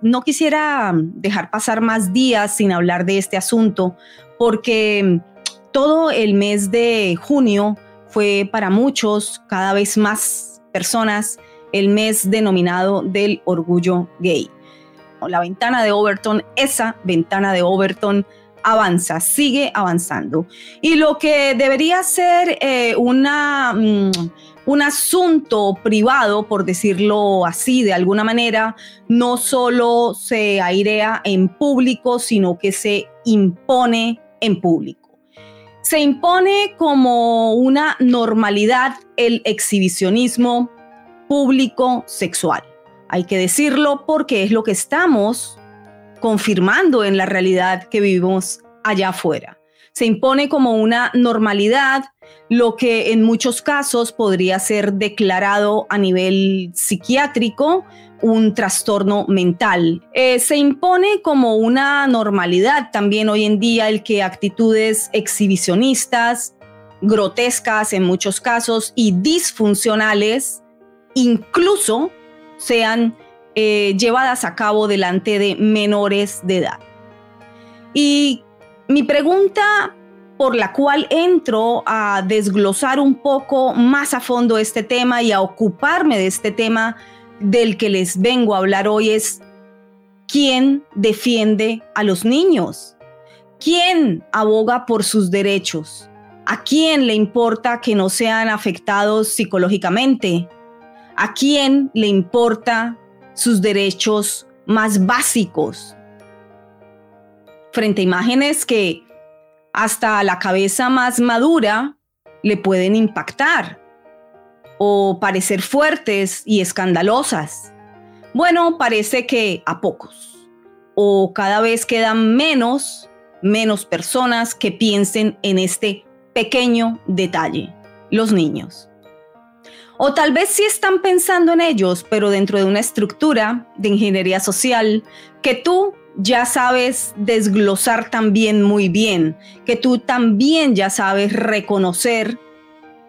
No 0.00 0.22
quisiera 0.22 0.92
dejar 0.94 1.50
pasar 1.50 1.80
más 1.80 2.12
días 2.12 2.56
sin 2.56 2.72
hablar 2.72 3.04
de 3.04 3.18
este 3.18 3.36
asunto 3.36 3.96
porque 4.38 5.20
todo 5.72 6.10
el 6.10 6.34
mes 6.34 6.70
de 6.70 7.16
junio 7.20 7.76
fue 8.08 8.48
para 8.50 8.70
muchos, 8.70 9.42
cada 9.48 9.72
vez 9.72 9.98
más 9.98 10.62
personas, 10.72 11.38
el 11.72 11.88
mes 11.88 12.30
denominado 12.30 13.02
del 13.02 13.42
orgullo 13.44 14.08
gay. 14.20 14.50
La 15.26 15.40
ventana 15.40 15.82
de 15.82 15.92
Overton, 15.92 16.44
esa 16.56 16.96
ventana 17.04 17.52
de 17.52 17.62
Overton 17.62 18.24
avanza, 18.62 19.20
sigue 19.20 19.70
avanzando. 19.74 20.46
Y 20.80 20.96
lo 20.96 21.18
que 21.18 21.54
debería 21.54 22.02
ser 22.02 22.58
eh, 22.60 22.94
una, 22.96 23.72
mm, 23.74 24.10
un 24.68 24.82
asunto 24.82 25.78
privado, 25.82 26.46
por 26.46 26.66
decirlo 26.66 27.46
así, 27.46 27.82
de 27.82 27.94
alguna 27.94 28.22
manera, 28.22 28.76
no 29.08 29.38
solo 29.38 30.12
se 30.12 30.60
airea 30.60 31.22
en 31.24 31.48
público, 31.48 32.18
sino 32.18 32.58
que 32.58 32.72
se 32.72 33.06
impone 33.24 34.20
en 34.42 34.60
público. 34.60 35.18
Se 35.80 36.00
impone 36.00 36.74
como 36.76 37.54
una 37.54 37.96
normalidad 37.98 38.96
el 39.16 39.40
exhibicionismo 39.46 40.70
público 41.30 42.04
sexual. 42.06 42.62
Hay 43.08 43.24
que 43.24 43.38
decirlo 43.38 44.04
porque 44.06 44.42
es 44.42 44.50
lo 44.50 44.64
que 44.64 44.72
estamos 44.72 45.58
confirmando 46.20 47.04
en 47.04 47.16
la 47.16 47.24
realidad 47.24 47.84
que 47.84 48.02
vivimos 48.02 48.60
allá 48.84 49.08
afuera. 49.08 49.57
Se 49.98 50.04
impone 50.04 50.48
como 50.48 50.76
una 50.76 51.10
normalidad 51.12 52.04
lo 52.48 52.76
que 52.76 53.10
en 53.10 53.24
muchos 53.24 53.62
casos 53.62 54.12
podría 54.12 54.60
ser 54.60 54.92
declarado 54.92 55.88
a 55.90 55.98
nivel 55.98 56.70
psiquiátrico 56.72 57.84
un 58.22 58.54
trastorno 58.54 59.26
mental. 59.26 60.00
Eh, 60.14 60.38
se 60.38 60.56
impone 60.56 61.20
como 61.20 61.56
una 61.56 62.06
normalidad 62.06 62.92
también 62.92 63.28
hoy 63.28 63.44
en 63.44 63.58
día 63.58 63.88
el 63.88 64.04
que 64.04 64.22
actitudes 64.22 65.10
exhibicionistas, 65.12 66.54
grotescas 67.02 67.92
en 67.92 68.04
muchos 68.04 68.40
casos 68.40 68.92
y 68.94 69.16
disfuncionales 69.20 70.62
incluso 71.16 72.12
sean 72.56 73.18
eh, 73.56 73.96
llevadas 73.98 74.44
a 74.44 74.54
cabo 74.54 74.86
delante 74.86 75.40
de 75.40 75.56
menores 75.56 76.40
de 76.44 76.58
edad. 76.58 76.78
Y 77.94 78.44
mi 78.88 79.02
pregunta 79.02 79.94
por 80.38 80.54
la 80.54 80.72
cual 80.72 81.06
entro 81.10 81.82
a 81.86 82.22
desglosar 82.26 82.98
un 82.98 83.16
poco 83.16 83.74
más 83.74 84.14
a 84.14 84.20
fondo 84.20 84.56
este 84.56 84.82
tema 84.82 85.22
y 85.22 85.32
a 85.32 85.40
ocuparme 85.40 86.16
de 86.16 86.26
este 86.26 86.50
tema 86.50 86.96
del 87.40 87.76
que 87.76 87.90
les 87.90 88.20
vengo 88.20 88.54
a 88.54 88.58
hablar 88.58 88.88
hoy 88.88 89.10
es 89.10 89.42
quién 90.26 90.84
defiende 90.94 91.82
a 91.94 92.02
los 92.02 92.24
niños, 92.24 92.96
quién 93.60 94.24
aboga 94.32 94.86
por 94.86 95.04
sus 95.04 95.30
derechos, 95.30 96.08
a 96.46 96.62
quién 96.62 97.06
le 97.06 97.14
importa 97.14 97.80
que 97.80 97.94
no 97.94 98.08
sean 98.08 98.48
afectados 98.48 99.28
psicológicamente, 99.28 100.48
a 101.16 101.34
quién 101.34 101.90
le 101.94 102.06
importa 102.06 102.96
sus 103.34 103.60
derechos 103.60 104.46
más 104.66 105.04
básicos. 105.04 105.94
Frente 107.78 108.00
a 108.00 108.04
imágenes 108.04 108.66
que 108.66 109.04
hasta 109.72 110.20
la 110.24 110.40
cabeza 110.40 110.88
más 110.88 111.20
madura 111.20 111.96
le 112.42 112.56
pueden 112.56 112.96
impactar 112.96 113.80
o 114.80 115.20
parecer 115.20 115.62
fuertes 115.62 116.42
y 116.44 116.60
escandalosas. 116.60 117.72
Bueno, 118.34 118.78
parece 118.78 119.28
que 119.28 119.62
a 119.64 119.80
pocos. 119.80 120.48
O 120.96 121.32
cada 121.32 121.60
vez 121.60 121.86
quedan 121.86 122.34
menos, 122.34 123.08
menos 123.42 123.86
personas 123.86 124.56
que 124.56 124.72
piensen 124.72 125.38
en 125.42 125.60
este 125.60 126.04
pequeño 126.32 126.98
detalle, 127.06 127.72
los 128.10 128.32
niños. 128.32 128.88
O 129.98 130.14
tal 130.14 130.32
vez 130.32 130.48
sí 130.48 130.64
están 130.64 131.00
pensando 131.00 131.52
en 131.52 131.60
ellos, 131.60 132.04
pero 132.10 132.30
dentro 132.30 132.58
de 132.58 132.64
una 132.64 132.80
estructura 132.80 133.68
de 133.76 133.90
ingeniería 133.90 134.40
social 134.40 135.04
que 135.42 135.54
tú 135.54 135.94
ya 136.18 136.44
sabes 136.44 137.14
desglosar 137.16 138.10
también 138.10 138.62
muy 138.62 138.90
bien, 138.90 139.36
que 139.64 139.76
tú 139.76 139.98
también 139.98 140.74
ya 140.74 140.90
sabes 140.90 141.32
reconocer 141.32 142.38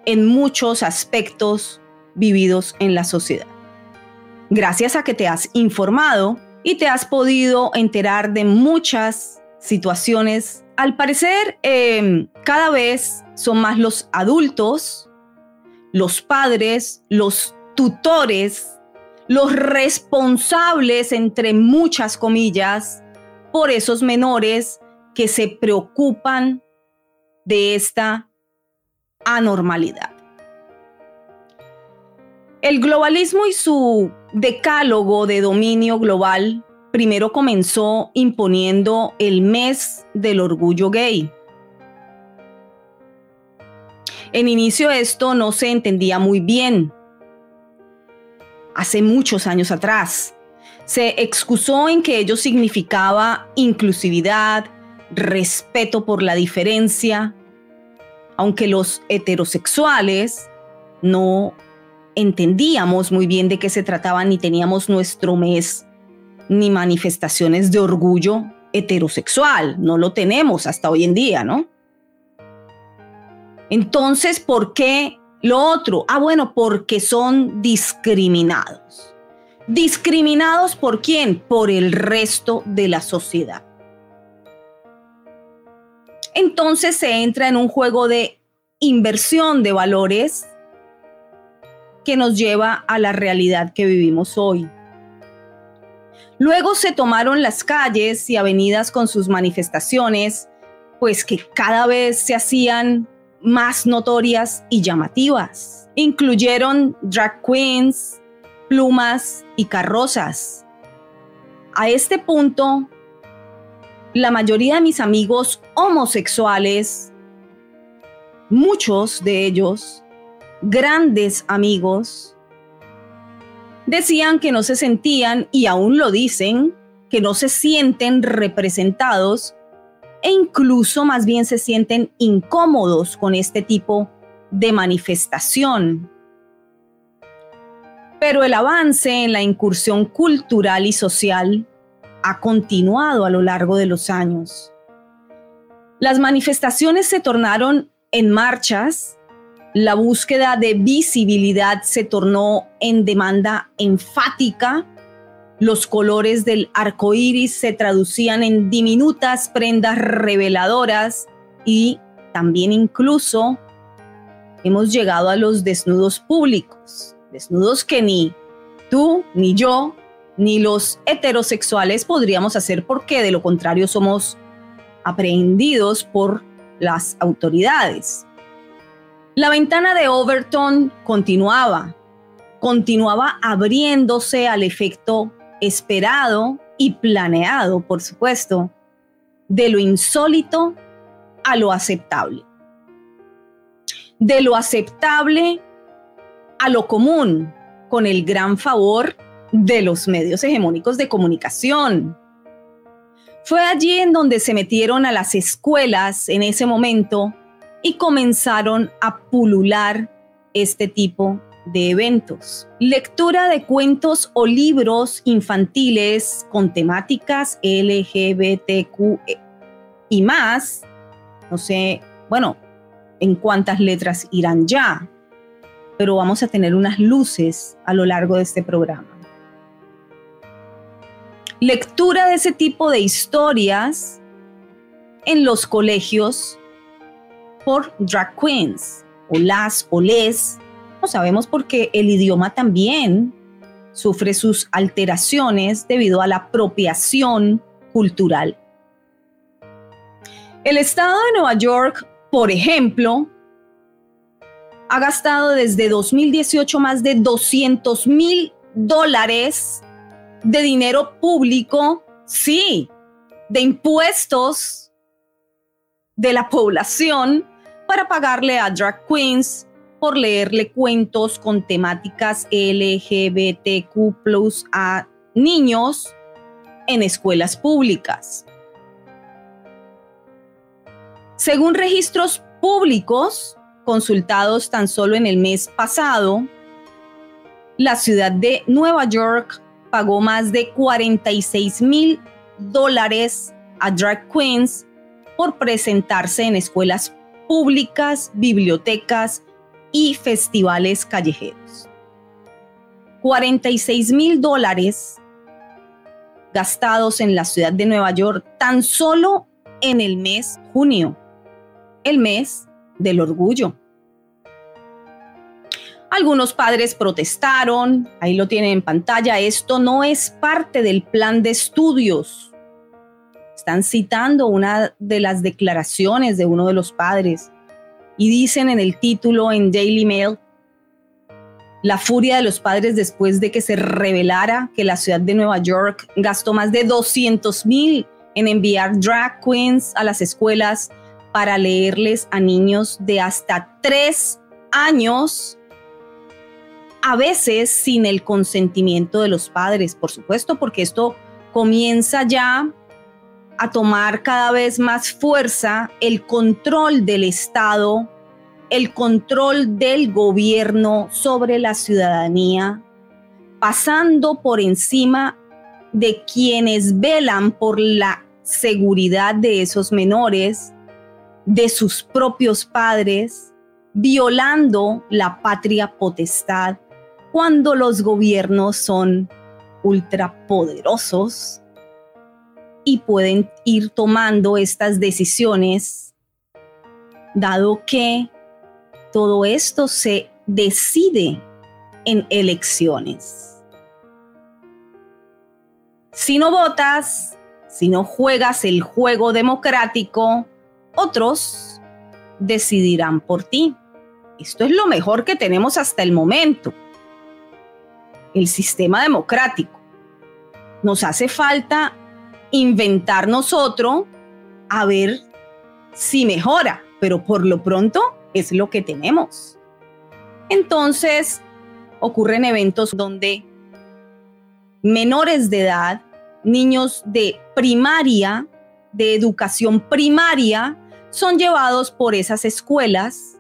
en 0.05 0.25
muchos 0.25 0.81
aspectos 0.81 1.81
vividos 2.15 2.75
en 2.79 2.95
la 2.95 3.03
sociedad. 3.03 3.47
Gracias 4.49 4.95
a 4.95 5.03
que 5.03 5.13
te 5.13 5.27
has 5.27 5.49
informado 5.53 6.39
y 6.63 6.75
te 6.75 6.87
has 6.87 7.05
podido 7.05 7.71
enterar 7.73 8.33
de 8.33 8.45
muchas 8.45 9.41
situaciones, 9.59 10.63
al 10.77 10.95
parecer 10.95 11.59
em, 11.61 12.29
cada 12.45 12.69
vez 12.69 13.23
son 13.35 13.59
más 13.59 13.77
los 13.77 14.07
adultos 14.13 15.09
los 15.91 16.21
padres, 16.21 17.03
los 17.09 17.55
tutores, 17.75 18.78
los 19.29 19.55
responsables, 19.55 21.13
entre 21.13 21.53
muchas 21.53 22.17
comillas, 22.17 23.01
por 23.53 23.71
esos 23.71 24.03
menores 24.03 24.81
que 25.15 25.29
se 25.29 25.47
preocupan 25.47 26.61
de 27.45 27.75
esta 27.75 28.29
anormalidad. 29.23 30.11
El 32.61 32.81
globalismo 32.81 33.45
y 33.45 33.53
su 33.53 34.11
decálogo 34.33 35.25
de 35.25 35.39
dominio 35.39 35.97
global 35.97 36.65
primero 36.91 37.31
comenzó 37.31 38.11
imponiendo 38.13 39.13
el 39.17 39.41
mes 39.41 40.05
del 40.13 40.41
orgullo 40.41 40.89
gay 40.89 41.31
en 44.31 44.47
inicio 44.47 44.91
esto 44.91 45.33
no 45.33 45.51
se 45.51 45.71
entendía 45.71 46.19
muy 46.19 46.39
bien. 46.39 46.93
Hace 48.75 49.01
muchos 49.01 49.47
años 49.47 49.71
atrás. 49.71 50.35
Se 50.85 51.21
excusó 51.21 51.89
en 51.89 52.01
que 52.01 52.17
ello 52.17 52.35
significaba 52.35 53.47
inclusividad, 53.55 54.65
respeto 55.11 56.05
por 56.05 56.23
la 56.23 56.35
diferencia, 56.35 57.35
aunque 58.37 58.67
los 58.67 59.01
heterosexuales 59.09 60.49
no 61.01 61.53
entendíamos 62.15 63.11
muy 63.11 63.27
bien 63.27 63.49
de 63.49 63.59
qué 63.59 63.69
se 63.69 63.83
trataba 63.83 64.23
ni 64.25 64.37
teníamos 64.37 64.89
nuestro 64.89 65.35
mes 65.35 65.85
ni 66.47 66.69
manifestaciones 66.69 67.71
de 67.71 67.79
orgullo 67.79 68.45
heterosexual. 68.73 69.75
No 69.79 69.97
lo 69.97 70.13
tenemos 70.13 70.67
hasta 70.67 70.89
hoy 70.89 71.03
en 71.03 71.13
día, 71.13 71.43
¿no? 71.43 71.67
Entonces, 73.69 74.39
¿por 74.39 74.73
qué 74.73 75.18
lo 75.41 75.57
otro? 75.57 76.05
Ah, 76.07 76.19
bueno, 76.19 76.53
porque 76.53 76.99
son 76.99 77.61
discriminados. 77.61 79.13
¿Discriminados 79.67 80.75
por 80.75 81.01
quién? 81.01 81.39
Por 81.39 81.69
el 81.69 81.91
resto 81.91 82.63
de 82.65 82.87
la 82.87 83.01
sociedad. 83.01 83.63
Entonces 86.33 86.97
se 86.97 87.23
entra 87.23 87.47
en 87.47 87.55
un 87.55 87.67
juego 87.67 88.07
de 88.07 88.39
inversión 88.79 89.63
de 89.63 89.71
valores 89.71 90.47
que 92.03 92.17
nos 92.17 92.37
lleva 92.37 92.73
a 92.87 92.97
la 92.97 93.11
realidad 93.11 93.73
que 93.73 93.85
vivimos 93.85 94.37
hoy. 94.37 94.69
Luego 96.37 96.73
se 96.73 96.93
tomaron 96.93 97.41
las 97.41 97.63
calles 97.63 98.29
y 98.29 98.37
avenidas 98.37 98.91
con 98.91 99.07
sus 99.07 99.27
manifestaciones, 99.27 100.47
pues 100.99 101.25
que 101.25 101.39
cada 101.53 101.85
vez 101.85 102.19
se 102.19 102.33
hacían 102.33 103.07
más 103.41 103.85
notorias 103.85 104.63
y 104.69 104.81
llamativas. 104.81 105.89
Incluyeron 105.95 106.95
drag 107.01 107.41
queens, 107.41 108.21
plumas 108.67 109.45
y 109.55 109.65
carrozas. 109.65 110.65
A 111.73 111.89
este 111.89 112.19
punto, 112.19 112.87
la 114.13 114.31
mayoría 114.31 114.75
de 114.75 114.81
mis 114.81 114.99
amigos 114.99 115.61
homosexuales, 115.75 117.11
muchos 118.49 119.23
de 119.23 119.45
ellos, 119.45 120.03
grandes 120.61 121.45
amigos, 121.47 122.35
decían 123.85 124.39
que 124.39 124.51
no 124.51 124.63
se 124.63 124.75
sentían, 124.75 125.47
y 125.51 125.65
aún 125.65 125.97
lo 125.97 126.11
dicen, 126.11 126.75
que 127.09 127.21
no 127.21 127.33
se 127.33 127.49
sienten 127.49 128.21
representados 128.21 129.55
e 130.21 130.31
incluso 130.31 131.05
más 131.05 131.25
bien 131.25 131.45
se 131.45 131.57
sienten 131.57 132.11
incómodos 132.17 133.17
con 133.17 133.35
este 133.35 133.61
tipo 133.61 134.09
de 134.51 134.71
manifestación. 134.71 136.11
Pero 138.19 138.43
el 138.43 138.53
avance 138.53 139.23
en 139.23 139.31
la 139.31 139.41
incursión 139.41 140.05
cultural 140.05 140.85
y 140.85 140.91
social 140.91 141.65
ha 142.21 142.39
continuado 142.39 143.25
a 143.25 143.29
lo 143.29 143.41
largo 143.41 143.77
de 143.77 143.85
los 143.85 144.09
años. 144.09 144.73
Las 145.99 146.19
manifestaciones 146.19 147.07
se 147.07 147.19
tornaron 147.19 147.91
en 148.11 148.29
marchas, 148.29 149.17
la 149.73 149.93
búsqueda 149.95 150.57
de 150.57 150.73
visibilidad 150.73 151.83
se 151.83 152.03
tornó 152.03 152.67
en 152.79 153.05
demanda 153.05 153.71
enfática, 153.77 154.85
los 155.59 155.87
colores 155.87 156.45
del 156.45 156.69
arco 156.73 157.13
iris 157.13 157.53
se 157.53 157.73
traducían 157.73 158.43
en 158.43 158.69
diminutas 158.69 159.49
prendas 159.49 159.97
reveladoras 159.97 161.27
y 161.65 161.99
también 162.33 162.71
incluso 162.71 163.57
hemos 164.63 164.91
llegado 164.91 165.29
a 165.29 165.35
los 165.35 165.63
desnudos 165.63 166.19
públicos, 166.19 167.15
desnudos 167.31 167.83
que 167.83 168.01
ni 168.01 168.33
tú, 168.89 169.23
ni 169.33 169.53
yo, 169.53 169.95
ni 170.37 170.59
los 170.59 170.99
heterosexuales 171.05 172.05
podríamos 172.05 172.55
hacer 172.55 172.85
porque 172.85 173.21
de 173.21 173.31
lo 173.31 173.41
contrario 173.41 173.87
somos 173.87 174.37
aprehendidos 175.03 176.05
por 176.05 176.43
las 176.79 177.17
autoridades. 177.19 178.25
La 179.35 179.49
ventana 179.49 179.93
de 179.93 180.07
Overton 180.07 180.91
continuaba, 181.03 181.95
continuaba 182.59 183.37
abriéndose 183.41 184.47
al 184.47 184.63
efecto 184.63 185.31
esperado 185.61 186.59
y 186.77 186.93
planeado, 186.93 187.81
por 187.81 188.01
supuesto, 188.01 188.71
de 189.47 189.69
lo 189.69 189.79
insólito 189.79 190.75
a 191.43 191.55
lo 191.55 191.71
aceptable. 191.71 192.43
De 194.19 194.41
lo 194.41 194.55
aceptable 194.55 195.61
a 196.59 196.69
lo 196.69 196.87
común, 196.87 197.53
con 197.89 198.05
el 198.05 198.23
gran 198.23 198.57
favor 198.57 199.15
de 199.51 199.81
los 199.81 200.07
medios 200.07 200.43
hegemónicos 200.43 200.97
de 200.97 201.09
comunicación. 201.09 202.17
Fue 203.43 203.61
allí 203.61 203.99
en 203.99 204.13
donde 204.13 204.39
se 204.39 204.53
metieron 204.53 205.05
a 205.05 205.11
las 205.11 205.33
escuelas 205.35 206.29
en 206.29 206.43
ese 206.43 206.65
momento 206.65 207.33
y 207.81 207.95
comenzaron 207.95 208.91
a 209.01 209.17
pulular 209.17 210.09
este 210.53 210.87
tipo 210.87 211.41
de 211.73 211.91
eventos. 211.91 212.67
Lectura 212.79 213.49
de 213.49 213.63
cuentos 213.63 214.31
o 214.33 214.45
libros 214.45 215.21
infantiles 215.25 216.45
con 216.51 216.73
temáticas 216.73 217.59
LGBTQ 217.63 219.19
y 220.09 220.21
más. 220.21 220.81
No 221.49 221.57
sé, 221.57 222.01
bueno, 222.29 222.57
en 223.19 223.35
cuántas 223.35 223.79
letras 223.79 224.27
irán 224.31 224.67
ya, 224.67 225.09
pero 225.97 226.15
vamos 226.15 226.43
a 226.43 226.47
tener 226.47 226.75
unas 226.75 226.99
luces 226.99 227.77
a 227.85 227.93
lo 227.93 228.05
largo 228.05 228.35
de 228.35 228.43
este 228.43 228.63
programa 228.63 229.19
lectura 231.59 232.27
de 232.27 232.35
ese 232.35 232.51
tipo 232.51 232.89
de 232.89 232.99
historias 232.99 234.21
en 235.25 235.43
los 235.43 235.67
colegios 235.67 236.57
por 237.65 237.93
drag 237.99 238.35
queens 238.39 239.05
o 239.29 239.37
las 239.37 239.87
o 239.89 240.01
les. 240.01 240.58
Sabemos 241.07 241.47
porque 241.47 241.89
el 241.93 242.09
idioma 242.09 242.53
también 242.53 243.33
sufre 243.91 244.33
sus 244.33 244.67
alteraciones 244.71 245.87
debido 245.87 246.21
a 246.21 246.27
la 246.27 246.37
apropiación 246.37 247.61
cultural. 247.93 248.57
El 250.63 250.77
estado 250.77 251.15
de 251.17 251.31
Nueva 251.33 251.53
York, 251.55 252.07
por 252.31 252.51
ejemplo, 252.51 253.27
ha 254.89 254.99
gastado 254.99 255.49
desde 255.49 255.89
2018 255.89 256.79
más 256.79 257.03
de 257.03 257.15
200 257.15 258.07
mil 258.07 258.53
dólares 258.73 259.81
de 260.43 260.61
dinero 260.61 261.19
público, 261.19 262.03
sí, 262.25 262.89
de 263.49 263.61
impuestos 263.61 264.91
de 266.15 266.33
la 266.33 266.49
población 266.49 267.45
para 267.87 268.07
pagarle 268.07 268.59
a 268.59 268.69
drag 268.69 269.05
queens 269.07 269.65
por 269.99 270.17
leerle 270.17 270.71
cuentos 270.71 271.39
con 271.39 271.65
temáticas 271.65 272.47
LGBTQ 272.51 274.15
a 274.71 275.07
niños 275.35 276.13
en 276.87 277.03
escuelas 277.03 277.57
públicas. 277.57 278.45
Según 281.35 281.73
registros 281.73 282.43
públicos 282.61 283.55
consultados 283.85 284.69
tan 284.69 284.87
solo 284.87 285.15
en 285.15 285.25
el 285.25 285.37
mes 285.37 285.69
pasado, 285.75 286.45
la 287.77 287.95
ciudad 287.95 288.31
de 288.31 288.63
Nueva 288.67 289.05
York 289.05 289.61
pagó 289.89 290.19
más 290.19 290.51
de 290.51 290.69
46 290.71 291.81
mil 291.81 292.19
dólares 292.57 293.53
a 293.79 293.89
drag 293.89 294.27
queens 294.29 294.85
por 295.37 295.57
presentarse 295.57 296.43
en 296.43 296.55
escuelas 296.57 297.15
públicas, 297.47 298.31
bibliotecas 298.33 299.43
y 299.91 300.13
festivales 300.15 301.05
callejeros. 301.05 301.89
46 303.21 304.11
mil 304.11 304.39
dólares 304.39 305.17
gastados 306.53 307.21
en 307.21 307.35
la 307.35 307.45
ciudad 307.45 307.73
de 307.73 307.85
Nueva 307.85 308.11
York 308.11 308.45
tan 308.57 308.81
solo 308.81 309.47
en 309.81 310.01
el 310.01 310.17
mes 310.17 310.59
junio, 310.73 311.17
el 312.03 312.17
mes 312.17 312.67
del 312.97 313.19
orgullo. 313.19 313.75
Algunos 316.11 316.53
padres 316.53 316.95
protestaron, 316.95 318.09
ahí 318.19 318.35
lo 318.35 318.47
tienen 318.47 318.71
en 318.71 318.81
pantalla, 318.81 319.39
esto 319.39 319.77
no 319.77 320.03
es 320.03 320.31
parte 320.41 320.81
del 320.81 321.03
plan 321.03 321.43
de 321.43 321.51
estudios. 321.51 322.51
Están 323.55 323.83
citando 323.83 324.47
una 324.47 324.95
de 324.97 325.19
las 325.19 325.43
declaraciones 325.43 326.37
de 326.37 326.45
uno 326.45 326.65
de 326.65 326.73
los 326.73 326.91
padres 326.91 327.51
y 328.19 328.29
dicen 328.29 328.69
en 328.69 328.79
el 328.79 328.99
título 328.99 329.51
en 329.51 329.71
Daily 329.71 330.05
Mail, 330.05 330.37
la 331.81 331.97
furia 331.97 332.35
de 332.35 332.43
los 332.43 332.59
padres 332.59 332.97
después 332.97 333.39
de 333.39 333.49
que 333.49 333.61
se 333.61 333.77
revelara 333.77 334.69
que 334.75 334.83
la 334.83 334.97
ciudad 334.97 335.21
de 335.21 335.33
Nueva 335.33 335.57
York 335.59 336.05
gastó 336.17 336.53
más 336.53 336.71
de 336.73 336.83
200 336.83 337.65
mil 337.65 338.05
en 338.35 338.49
enviar 338.49 338.99
drag 338.99 339.39
queens 339.39 339.93
a 339.95 340.03
las 340.03 340.21
escuelas 340.21 340.89
para 341.31 341.57
leerles 341.57 342.27
a 342.31 342.41
niños 342.41 342.97
de 342.99 343.21
hasta 343.21 343.79
tres 343.81 344.39
años 344.71 345.57
a 347.01 347.15
veces 347.15 347.69
sin 347.69 348.05
el 348.05 348.23
consentimiento 348.23 349.21
de 349.21 349.29
los 349.29 349.49
padres, 349.49 349.95
por 349.95 350.11
supuesto, 350.11 350.59
porque 350.59 350.81
esto 350.81 351.15
comienza 351.53 352.23
ya 352.23 352.69
a 353.59 353.71
tomar 353.71 354.23
cada 354.23 354.51
vez 354.51 354.79
más 354.79 355.11
fuerza 355.11 355.91
el 355.99 356.25
control 356.25 357.05
del 357.05 357.25
Estado, 357.25 358.09
el 358.69 358.93
control 358.93 359.77
del 359.77 360.13
gobierno 360.13 361.09
sobre 361.11 361.59
la 361.59 361.73
ciudadanía, 361.73 362.81
pasando 363.59 364.41
por 364.41 364.61
encima 364.61 365.37
de 365.91 366.23
quienes 366.23 367.01
velan 367.01 367.51
por 367.51 367.81
la 367.81 368.25
seguridad 368.43 369.35
de 369.35 369.61
esos 369.61 369.91
menores, 369.91 370.73
de 371.45 371.67
sus 371.67 372.01
propios 372.01 372.63
padres, 372.63 373.53
violando 373.93 375.03
la 375.09 375.41
patria 375.41 375.97
potestad 375.97 376.77
cuando 377.33 377.75
los 377.75 378.03
gobiernos 378.03 378.77
son 378.77 379.27
ultrapoderosos 379.83 381.61
y 382.89 382.97
pueden 382.97 383.51
ir 383.65 383.91
tomando 383.91 384.57
estas 384.57 384.99
decisiones, 384.99 386.15
dado 387.35 387.83
que 387.85 388.31
todo 389.13 389.45
esto 389.45 389.87
se 389.87 390.31
decide 390.47 391.39
en 392.05 392.25
elecciones. 392.31 393.61
Si 396.11 396.39
no 396.39 396.49
votas, 396.49 397.37
si 397.67 397.89
no 397.89 398.03
juegas 398.03 398.65
el 398.65 398.81
juego 398.81 399.33
democrático, 399.33 400.47
otros 400.95 401.79
decidirán 402.39 403.21
por 403.21 403.43
ti. 403.43 403.75
Esto 404.39 404.65
es 404.65 404.71
lo 404.71 404.87
mejor 404.87 405.25
que 405.25 405.35
tenemos 405.35 405.77
hasta 405.77 406.01
el 406.01 406.11
momento. 406.11 406.73
El 408.33 408.47
sistema 408.47 409.03
democrático. 409.03 409.79
Nos 410.81 411.03
hace 411.03 411.27
falta 411.27 411.93
inventarnos 412.51 413.53
otro 413.53 414.07
a 414.69 414.85
ver 414.85 415.21
si 415.93 416.25
mejora, 416.25 416.83
pero 416.99 417.23
por 417.23 417.45
lo 417.45 417.63
pronto 417.63 418.01
es 418.33 418.51
lo 418.51 418.69
que 418.69 418.81
tenemos. 418.81 419.57
Entonces, 420.49 421.41
ocurren 421.99 422.45
eventos 422.45 422.95
donde 422.95 423.43
menores 424.81 425.49
de 425.49 425.61
edad, 425.61 426.01
niños 426.43 427.03
de 427.05 427.39
primaria, 427.55 428.47
de 428.91 429.15
educación 429.15 429.79
primaria, 429.79 430.77
son 431.09 431.37
llevados 431.37 431.91
por 431.91 432.15
esas 432.15 432.45
escuelas 432.45 433.39